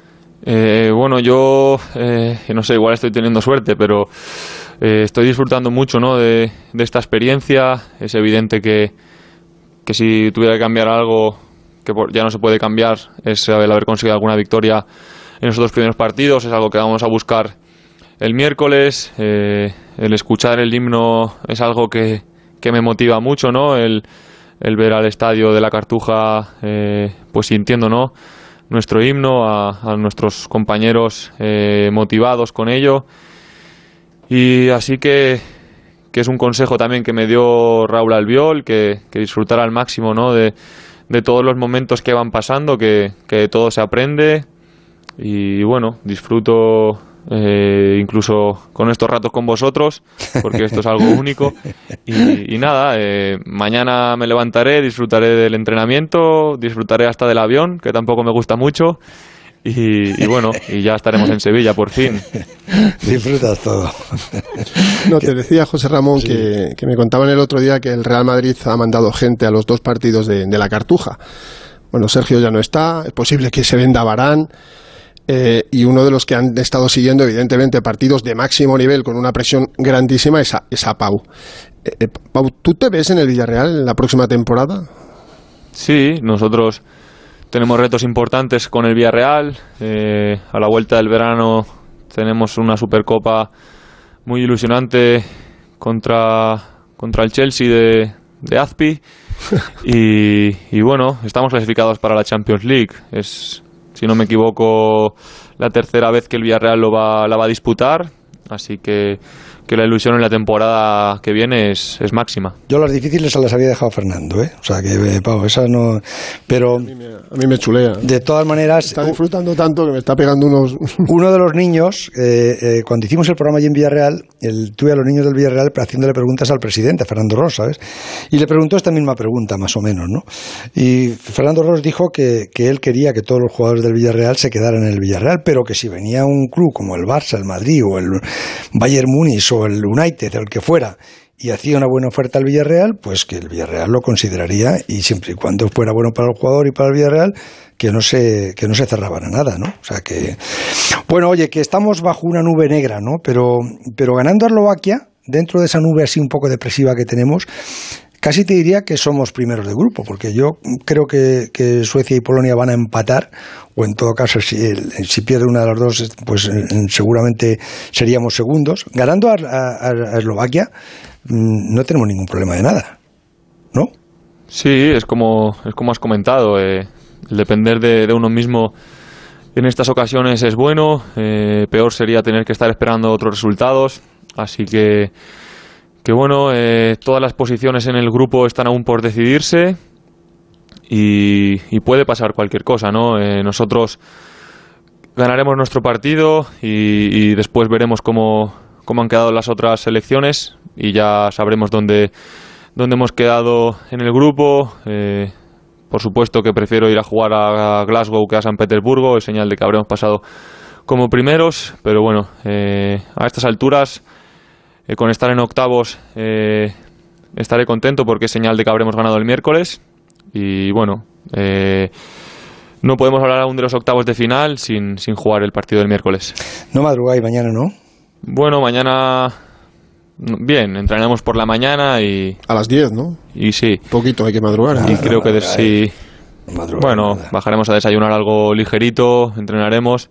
Eh, 0.44 0.90
bueno, 0.92 1.20
yo 1.20 1.78
no 1.94 2.62
sé, 2.64 2.74
igual 2.74 2.94
estoy 2.94 3.12
teniendo 3.12 3.40
suerte, 3.40 3.76
pero 3.76 4.06
estoy 4.80 5.26
disfrutando 5.26 5.70
mucho 5.70 6.00
¿no? 6.00 6.16
de, 6.16 6.50
de 6.72 6.82
esta 6.84 6.98
experiencia. 6.98 7.80
Es 8.00 8.16
evidente 8.16 8.60
que, 8.60 8.90
que 9.84 9.94
si 9.94 10.30
tuviera 10.32 10.54
que 10.54 10.60
cambiar 10.60 10.88
algo 10.88 11.38
que 11.84 11.92
ya 12.12 12.22
no 12.22 12.30
se 12.30 12.38
puede 12.38 12.58
cambiar 12.58 12.98
es 13.24 13.48
el 13.48 13.70
haber 13.70 13.84
conseguido 13.84 14.14
alguna 14.14 14.36
victoria 14.36 14.84
en 15.40 15.48
los 15.48 15.56
dos 15.56 15.72
primeros 15.72 15.96
partidos, 15.96 16.44
es 16.44 16.52
algo 16.52 16.70
que 16.70 16.78
vamos 16.78 17.02
a 17.02 17.08
buscar 17.08 17.56
el 18.20 18.34
miércoles, 18.34 19.12
eh, 19.18 19.74
el 19.98 20.14
escuchar 20.14 20.60
el 20.60 20.72
himno 20.72 21.34
es 21.48 21.60
algo 21.60 21.88
que, 21.88 22.22
que 22.60 22.70
me 22.70 22.80
motiva 22.80 23.18
mucho, 23.18 23.50
¿no? 23.50 23.76
El, 23.76 24.04
el, 24.60 24.76
ver 24.76 24.92
al 24.92 25.06
estadio 25.06 25.52
de 25.52 25.60
la 25.60 25.70
Cartuja, 25.70 26.54
eh, 26.62 27.12
pues 27.32 27.48
sintiendo, 27.48 27.88
¿no? 27.88 28.12
Nuestro 28.70 29.04
himno, 29.04 29.48
a, 29.48 29.96
nuestros 29.96 30.46
compañeros 30.46 31.32
eh, 31.40 31.90
motivados 31.92 32.52
con 32.52 32.68
ello. 32.68 33.06
Y 34.28 34.68
así 34.68 34.98
que 34.98 35.40
que 36.12 36.20
es 36.20 36.28
un 36.28 36.36
consejo 36.36 36.76
también 36.76 37.02
que 37.02 37.12
me 37.12 37.26
dio 37.26 37.86
Raúl 37.86 38.12
Albiol, 38.12 38.64
que, 38.64 39.00
que 39.10 39.18
disfrutar 39.18 39.58
al 39.60 39.70
máximo 39.70 40.14
¿no? 40.14 40.32
de, 40.32 40.54
de, 41.08 41.22
todos 41.22 41.44
los 41.44 41.56
momentos 41.56 42.02
que 42.02 42.12
van 42.12 42.30
pasando, 42.30 42.76
que, 42.76 43.12
que 43.26 43.48
todo 43.48 43.70
se 43.70 43.80
aprende 43.80 44.44
y 45.18 45.62
bueno, 45.64 45.98
disfruto 46.04 46.98
eh, 47.30 47.98
incluso 48.00 48.68
con 48.72 48.90
estos 48.90 49.08
ratos 49.08 49.30
con 49.30 49.46
vosotros, 49.46 50.02
porque 50.42 50.64
esto 50.64 50.80
es 50.80 50.86
algo 50.86 51.04
único. 51.18 51.52
Y, 52.04 52.54
y 52.54 52.58
nada, 52.58 52.96
eh, 52.98 53.38
mañana 53.46 54.16
me 54.16 54.26
levantaré, 54.26 54.82
disfrutaré 54.82 55.28
del 55.28 55.54
entrenamiento, 55.54 56.56
disfrutaré 56.58 57.06
hasta 57.06 57.26
del 57.26 57.38
avión, 57.38 57.78
que 57.78 57.92
tampoco 57.92 58.24
me 58.24 58.32
gusta 58.32 58.56
mucho, 58.56 58.98
y, 59.64 60.26
bueno, 60.26 60.50
y 60.68 60.82
ya 60.82 60.96
estaremos 60.96 61.30
en 61.30 61.38
Sevilla 61.38 61.72
por 61.72 61.90
fin. 61.90 62.20
Disfrutas 63.02 63.60
todo. 63.60 63.90
No, 65.08 65.20
te 65.20 65.34
decía 65.34 65.66
José 65.66 65.88
Ramón 65.88 66.20
que, 66.20 66.74
me 66.84 66.96
contaban 66.96 67.28
el 67.28 67.38
otro 67.38 67.60
día 67.60 67.78
que 67.78 67.90
el 67.90 68.02
Real 68.02 68.24
Madrid 68.24 68.56
ha 68.64 68.76
mandado 68.76 69.12
gente 69.12 69.46
a 69.46 69.50
los 69.50 69.64
dos 69.64 69.80
partidos 69.80 70.26
de, 70.26 70.46
la 70.46 70.68
Cartuja. 70.68 71.16
Bueno, 71.92 72.08
Sergio 72.08 72.40
ya 72.40 72.50
no 72.50 72.58
está, 72.58 73.04
es 73.06 73.12
posible 73.12 73.50
que 73.50 73.62
se 73.62 73.76
venda 73.76 74.02
Barán. 74.02 74.48
Eh, 75.28 75.62
y 75.70 75.84
uno 75.84 76.04
de 76.04 76.10
los 76.10 76.26
que 76.26 76.34
han 76.34 76.58
estado 76.58 76.88
siguiendo, 76.88 77.22
evidentemente, 77.22 77.80
partidos 77.80 78.24
de 78.24 78.34
máximo 78.34 78.76
nivel 78.76 79.04
con 79.04 79.16
una 79.16 79.30
presión 79.30 79.68
grandísima 79.78 80.40
es 80.40 80.54
a, 80.54 80.94
Pau. 80.98 81.22
Eh, 81.84 81.92
eh, 82.00 82.08
Pau, 82.32 82.50
¿tú 82.60 82.74
te 82.74 82.88
ves 82.90 83.10
en 83.10 83.18
el 83.18 83.28
Villarreal 83.28 83.68
en 83.68 83.84
la 83.84 83.94
próxima 83.94 84.26
temporada? 84.26 84.88
Sí, 85.70 86.14
nosotros 86.20 86.82
tenemos 87.52 87.78
retos 87.78 88.02
importantes 88.02 88.66
con 88.70 88.86
el 88.86 88.94
Villarreal. 88.94 89.54
Eh, 89.78 90.40
a 90.50 90.58
la 90.58 90.68
vuelta 90.68 90.96
del 90.96 91.10
verano 91.10 91.66
tenemos 92.12 92.56
una 92.56 92.78
Supercopa 92.78 93.50
muy 94.24 94.40
ilusionante 94.40 95.22
contra, 95.78 96.56
contra 96.96 97.24
el 97.24 97.30
Chelsea 97.30 97.68
de, 97.68 98.14
de 98.40 98.58
Azpi. 98.58 98.98
Y, 99.84 100.80
bueno, 100.80 101.18
estamos 101.24 101.50
clasificados 101.50 101.98
para 101.98 102.14
la 102.14 102.24
Champions 102.24 102.64
League. 102.64 102.94
Es, 103.10 103.62
si 103.92 104.06
no 104.06 104.14
me 104.14 104.24
equivoco, 104.24 105.14
la 105.58 105.68
tercera 105.68 106.10
vez 106.10 106.28
que 106.28 106.36
el 106.36 106.44
Villarreal 106.44 106.80
lo 106.80 106.90
va, 106.90 107.26
la 107.28 107.36
va 107.36 107.44
a 107.44 107.48
disputar. 107.48 108.06
Así 108.48 108.78
que 108.78 109.18
que 109.72 109.76
la 109.78 109.86
ilusión 109.86 110.14
en 110.16 110.20
la 110.20 110.28
temporada 110.28 111.18
que 111.22 111.32
viene 111.32 111.70
es, 111.70 111.98
es 111.98 112.12
máxima. 112.12 112.54
Yo 112.68 112.78
las 112.78 112.92
difíciles 112.92 113.32
se 113.32 113.40
las 113.40 113.54
había 113.54 113.68
dejado 113.68 113.90
Fernando, 113.90 114.42
¿eh? 114.42 114.52
O 114.60 114.62
sea, 114.62 114.82
que, 114.82 114.92
eh, 114.92 115.22
Pau, 115.22 115.42
esas 115.46 115.66
no... 115.70 115.98
Pero... 116.46 116.76
A 116.76 116.78
mí, 116.78 116.94
me, 116.94 117.06
a 117.06 117.34
mí 117.38 117.46
me, 117.46 117.56
chulea. 117.56 117.92
De 118.02 118.20
todas 118.20 118.44
maneras... 118.46 118.84
Está 118.84 119.02
disfrutando 119.02 119.54
tanto 119.54 119.86
que 119.86 119.92
me 119.92 119.98
está 119.98 120.14
pegando 120.14 120.46
unos... 120.46 120.76
uno 121.08 121.32
de 121.32 121.38
los 121.38 121.54
niños, 121.54 122.10
eh, 122.18 122.58
eh, 122.60 122.82
cuando 122.86 123.06
hicimos 123.06 123.26
el 123.30 123.34
programa 123.34 123.60
allí 123.60 123.66
en 123.68 123.72
Villarreal, 123.72 124.22
el, 124.42 124.72
tuve 124.76 124.92
a 124.92 124.96
los 124.96 125.06
niños 125.06 125.24
del 125.24 125.34
Villarreal 125.34 125.72
haciéndole 125.74 126.12
preguntas 126.12 126.50
al 126.50 126.58
presidente, 126.58 127.04
a 127.04 127.06
Fernando 127.06 127.36
Ross, 127.36 127.54
¿sabes? 127.54 127.80
Y 128.30 128.38
le 128.38 128.46
preguntó 128.46 128.76
esta 128.76 128.90
misma 128.90 129.14
pregunta, 129.14 129.56
más 129.56 129.74
o 129.78 129.80
menos, 129.80 130.04
¿no? 130.06 130.20
Y 130.74 131.08
Fernando 131.18 131.62
Ross 131.62 131.80
dijo 131.82 132.10
que, 132.12 132.48
que 132.54 132.68
él 132.68 132.78
quería 132.78 133.14
que 133.14 133.22
todos 133.22 133.40
los 133.40 133.50
jugadores 133.50 133.82
del 133.82 133.94
Villarreal 133.94 134.36
se 134.36 134.50
quedaran 134.50 134.82
en 134.82 134.92
el 134.92 135.00
Villarreal, 135.00 135.40
pero 135.42 135.62
que 135.62 135.74
si 135.74 135.88
venía 135.88 136.26
un 136.26 136.48
club 136.52 136.74
como 136.74 136.94
el 136.94 137.04
Barça, 137.04 137.38
el 137.38 137.44
Madrid 137.44 137.82
o 137.82 137.98
el 137.98 138.10
Bayern 138.74 139.08
Múnich 139.08 139.50
o 139.52 139.61
el 139.66 139.80
United, 139.84 140.34
el 140.34 140.46
que 140.46 140.60
fuera, 140.60 140.96
y 141.38 141.50
hacía 141.50 141.76
una 141.76 141.86
buena 141.86 142.08
oferta 142.08 142.38
al 142.38 142.44
Villarreal, 142.44 142.98
pues 143.00 143.24
que 143.24 143.36
el 143.36 143.48
Villarreal 143.48 143.90
lo 143.90 144.00
consideraría 144.00 144.78
y 144.86 145.02
siempre 145.02 145.32
y 145.32 145.34
cuando 145.34 145.68
fuera 145.68 145.92
bueno 145.92 146.10
para 146.14 146.28
el 146.28 146.38
jugador 146.38 146.68
y 146.68 146.72
para 146.72 146.90
el 146.90 146.94
Villarreal, 146.94 147.32
que 147.76 147.90
no 147.90 148.00
se 148.00 148.54
que 148.54 148.68
no 148.68 148.74
se 148.74 148.86
cerraban 148.86 149.24
a 149.24 149.28
nada, 149.28 149.58
¿no? 149.58 149.66
O 149.66 149.84
sea 149.84 150.00
que 150.02 150.36
bueno, 151.08 151.28
oye, 151.28 151.50
que 151.50 151.60
estamos 151.60 152.00
bajo 152.00 152.26
una 152.26 152.42
nube 152.42 152.68
negra, 152.68 153.00
¿no? 153.00 153.18
Pero 153.22 153.58
pero 153.96 154.14
ganando 154.14 154.46
a 154.46 154.48
Eslovaquia, 154.48 155.08
dentro 155.26 155.58
de 155.58 155.66
esa 155.66 155.80
nube 155.80 156.04
así 156.04 156.20
un 156.20 156.28
poco 156.28 156.48
depresiva 156.48 156.94
que 156.94 157.04
tenemos, 157.04 157.46
casi 158.22 158.44
te 158.44 158.54
diría 158.54 158.82
que 158.82 158.96
somos 158.96 159.32
primeros 159.32 159.66
de 159.66 159.74
grupo, 159.74 160.04
porque 160.04 160.32
yo 160.32 160.58
creo 160.84 161.06
que, 161.06 161.82
Suecia 161.82 162.16
y 162.16 162.20
Polonia 162.20 162.54
van 162.54 162.70
a 162.70 162.72
empatar, 162.72 163.30
o 163.74 163.84
en 163.84 163.94
todo 163.94 164.12
caso, 164.14 164.40
si, 164.40 164.56
si 164.76 165.22
pierde 165.22 165.44
una 165.44 165.62
de 165.62 165.66
las 165.66 165.78
dos, 165.80 166.12
pues 166.24 166.48
seguramente 166.86 167.58
seríamos 167.90 168.36
segundos. 168.36 168.84
Ganando 168.94 169.28
a, 169.28 170.16
Eslovaquia, 170.16 170.70
mm, 171.24 171.74
no 171.74 171.82
tenemos 171.82 172.06
ningún 172.06 172.26
problema 172.26 172.54
de 172.54 172.62
nada, 172.62 173.00
¿no? 173.74 173.86
Sí, 174.46 174.92
es 174.94 175.04
como, 175.04 175.56
es 175.64 175.74
como 175.74 175.90
has 175.90 175.98
comentado, 175.98 176.60
eh, 176.60 176.86
el 177.28 177.36
depender 177.36 177.80
de, 177.80 178.06
uno 178.14 178.28
mismo 178.28 178.72
en 179.56 179.66
estas 179.66 179.88
ocasiones 179.88 180.44
es 180.44 180.54
bueno, 180.54 181.02
eh, 181.16 181.66
peor 181.68 181.92
sería 181.92 182.22
tener 182.22 182.44
que 182.44 182.52
estar 182.52 182.70
esperando 182.70 183.10
otros 183.10 183.34
resultados, 183.34 184.00
así 184.36 184.64
que 184.64 185.10
que 186.02 186.12
bueno, 186.12 186.52
eh, 186.52 186.96
todas 187.02 187.20
las 187.20 187.32
posiciones 187.32 187.86
en 187.86 187.96
el 187.96 188.10
grupo 188.10 188.46
están 188.46 188.66
aún 188.66 188.84
por 188.84 189.02
decidirse 189.02 189.76
y, 190.88 191.80
puede 191.80 192.04
pasar 192.04 192.34
cualquier 192.34 192.64
cosa, 192.64 192.90
¿no? 192.90 193.18
Eh, 193.18 193.42
nosotros 193.42 193.98
ganaremos 195.16 195.54
nuestro 195.56 195.80
partido 195.80 196.46
y, 196.60 197.34
después 197.34 197.68
veremos 197.68 198.02
cómo, 198.02 198.52
han 198.86 199.08
quedado 199.08 199.32
las 199.32 199.48
otras 199.48 199.86
elecciones 199.86 200.56
y 200.76 200.92
ya 200.92 201.30
sabremos 201.30 201.70
dónde, 201.70 202.10
dónde 202.74 202.96
hemos 202.96 203.12
quedado 203.12 203.76
en 203.90 204.02
el 204.02 204.12
grupo. 204.12 204.74
Eh, 204.84 205.32
por 205.88 206.00
supuesto 206.00 206.42
que 206.42 206.52
prefiero 206.52 206.90
ir 206.90 206.98
a 206.98 207.02
jugar 207.02 207.32
a 207.32 207.84
Glasgow 207.84 208.26
que 208.26 208.36
a 208.36 208.42
San 208.42 208.56
Petersburgo, 208.56 209.16
es 209.18 209.24
señal 209.24 209.48
de 209.48 209.56
que 209.56 209.64
habremos 209.64 209.86
pasado 209.86 210.22
como 210.84 211.08
primeros, 211.08 211.74
pero 211.82 212.02
bueno, 212.02 212.28
a 212.44 213.26
estas 213.26 213.44
alturas 213.44 214.02
eh, 214.86 214.96
con 214.96 215.10
estar 215.10 215.30
en 215.30 215.38
octavos 215.38 215.98
eh, 216.16 216.72
estaré 217.36 217.66
contento 217.66 218.04
porque 218.04 218.26
es 218.26 218.30
señal 218.30 218.56
de 218.56 218.64
que 218.64 218.70
habremos 218.70 218.96
ganado 218.96 219.16
el 219.16 219.24
miércoles. 219.24 219.80
Y 220.32 220.70
bueno, 220.72 221.04
eh, 221.34 221.90
no 222.82 222.96
podemos 222.96 223.20
hablar 223.22 223.40
aún 223.40 223.56
de 223.56 223.62
los 223.62 223.74
octavos 223.74 224.06
de 224.06 224.14
final 224.14 224.58
sin, 224.58 224.98
sin 224.98 225.14
jugar 225.14 225.42
el 225.42 225.52
partido 225.52 225.80
del 225.80 225.88
miércoles. 225.88 226.34
No 226.72 226.82
madrugáis 226.82 227.22
mañana, 227.22 227.50
¿no? 227.52 227.72
Bueno, 228.22 228.60
mañana 228.60 229.32
Bien, 230.18 230.76
entrenaremos 230.76 231.20
por 231.22 231.36
la 231.36 231.46
mañana 231.46 232.00
y... 232.00 232.36
A 232.46 232.54
las 232.54 232.68
10, 232.68 232.92
¿no? 232.92 233.16
Y 233.34 233.50
sí. 233.52 233.80
Poquito 233.90 234.24
hay 234.24 234.32
que 234.32 234.40
madrugar. 234.40 234.88
Y 234.88 234.94
creo 234.96 235.20
que 235.20 235.40
sí... 235.40 235.90
bueno, 236.80 237.18
bajaremos 237.32 237.68
a 237.70 237.74
desayunar 237.74 238.12
algo 238.12 238.54
ligerito, 238.54 239.32
entrenaremos 239.36 240.10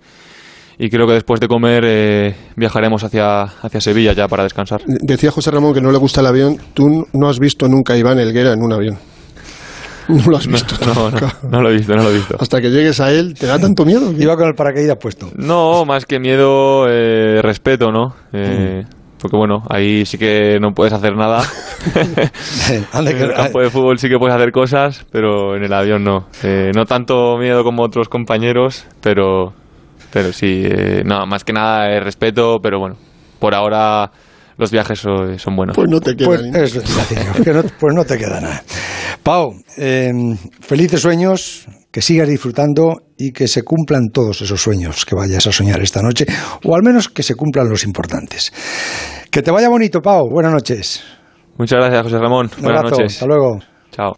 y 0.83 0.89
creo 0.89 1.05
que 1.05 1.13
después 1.13 1.39
de 1.39 1.47
comer 1.47 1.83
eh, 1.85 2.35
viajaremos 2.55 3.03
hacia, 3.03 3.43
hacia 3.43 3.79
Sevilla 3.79 4.13
ya 4.13 4.27
para 4.27 4.41
descansar. 4.41 4.81
Decía 4.87 5.29
José 5.29 5.51
Ramón 5.51 5.75
que 5.75 5.81
no 5.81 5.91
le 5.91 5.99
gusta 5.99 6.21
el 6.21 6.25
avión. 6.25 6.57
Tú 6.73 7.05
no 7.13 7.29
has 7.29 7.37
visto 7.37 7.67
nunca 7.67 7.93
a 7.93 7.97
Iván 7.97 8.17
Elguera 8.17 8.53
en 8.53 8.63
un 8.63 8.73
avión. 8.73 8.97
No 10.07 10.23
lo 10.25 10.37
has 10.37 10.47
visto. 10.47 10.75
No, 10.83 11.11
no, 11.11 11.19
no, 11.49 11.61
lo 11.61 11.69
he 11.69 11.75
visto, 11.75 11.95
no 11.95 12.03
lo 12.03 12.09
he 12.09 12.15
visto. 12.15 12.35
Hasta 12.37 12.59
que 12.59 12.69
llegues 12.69 12.99
a 12.99 13.11
él, 13.13 13.35
¿te 13.35 13.45
da 13.45 13.59
tanto 13.59 13.85
miedo? 13.85 14.11
Iba 14.11 14.35
con 14.35 14.47
el 14.47 14.55
paracaídas 14.55 14.97
puesto. 14.97 15.29
No, 15.35 15.85
más 15.85 16.05
que 16.05 16.19
miedo, 16.19 16.87
eh, 16.89 17.39
respeto, 17.41 17.91
¿no? 17.91 18.15
Eh, 18.33 18.83
porque 19.21 19.37
bueno, 19.37 19.63
ahí 19.69 20.03
sí 20.05 20.17
que 20.17 20.57
no 20.59 20.73
puedes 20.73 20.91
hacer 20.91 21.15
nada. 21.15 21.43
en 21.95 23.07
el 23.07 23.33
campo 23.33 23.61
de 23.61 23.69
fútbol 23.69 23.99
sí 23.99 24.09
que 24.09 24.17
puedes 24.17 24.35
hacer 24.35 24.51
cosas, 24.51 25.05
pero 25.11 25.55
en 25.55 25.63
el 25.63 25.71
avión 25.71 26.03
no. 26.03 26.25
Eh, 26.43 26.71
no 26.75 26.85
tanto 26.85 27.37
miedo 27.37 27.63
como 27.63 27.83
otros 27.83 28.09
compañeros, 28.09 28.87
pero, 28.99 29.53
pero 30.11 30.33
sí, 30.33 30.63
eh, 30.63 31.03
no, 31.05 31.25
más 31.25 31.43
que 31.43 31.53
nada 31.53 31.89
es 31.95 32.03
respeto, 32.03 32.59
pero 32.61 32.79
bueno, 32.79 32.95
por 33.39 33.55
ahora 33.55 34.11
los 34.57 34.71
viajes 34.71 34.99
son, 34.99 35.39
son 35.39 35.55
buenos. 35.55 35.75
Pues 35.75 35.89
no 35.89 35.99
te 35.99 36.15
queda 36.15 36.27
pues, 36.27 36.41
no, 36.43 37.63
pues 37.79 37.95
no 37.95 38.05
te 38.05 38.17
queda 38.17 38.39
nada. 38.39 38.63
Pau, 39.23 39.53
em, 39.77 40.37
felices 40.59 41.01
sueños, 41.01 41.67
que 41.91 42.01
sigas 42.01 42.27
disfrutando 42.27 43.01
y 43.17 43.31
que 43.31 43.47
se 43.47 43.63
cumplan 43.63 44.09
todos 44.13 44.41
esos 44.41 44.61
sueños 44.61 45.05
que 45.05 45.15
vayas 45.15 45.45
a 45.47 45.51
soñar 45.51 45.81
esta 45.81 46.01
noche, 46.01 46.25
o 46.63 46.75
al 46.75 46.83
menos 46.83 47.09
que 47.09 47.23
se 47.23 47.35
cumplan 47.35 47.69
los 47.69 47.83
importantes. 47.83 48.51
Que 49.29 49.41
te 49.41 49.51
vaya 49.51 49.69
bonito, 49.69 49.99
Pau. 50.01 50.29
Buenas 50.29 50.53
noches. 50.53 51.03
Muchas 51.57 51.79
gracias, 51.79 52.03
José 52.03 52.17
Ramón. 52.17 52.49
Buenas 52.59 52.83
noches. 52.83 53.13
Hasta 53.13 53.25
luego. 53.25 53.59
Chao. 53.91 54.13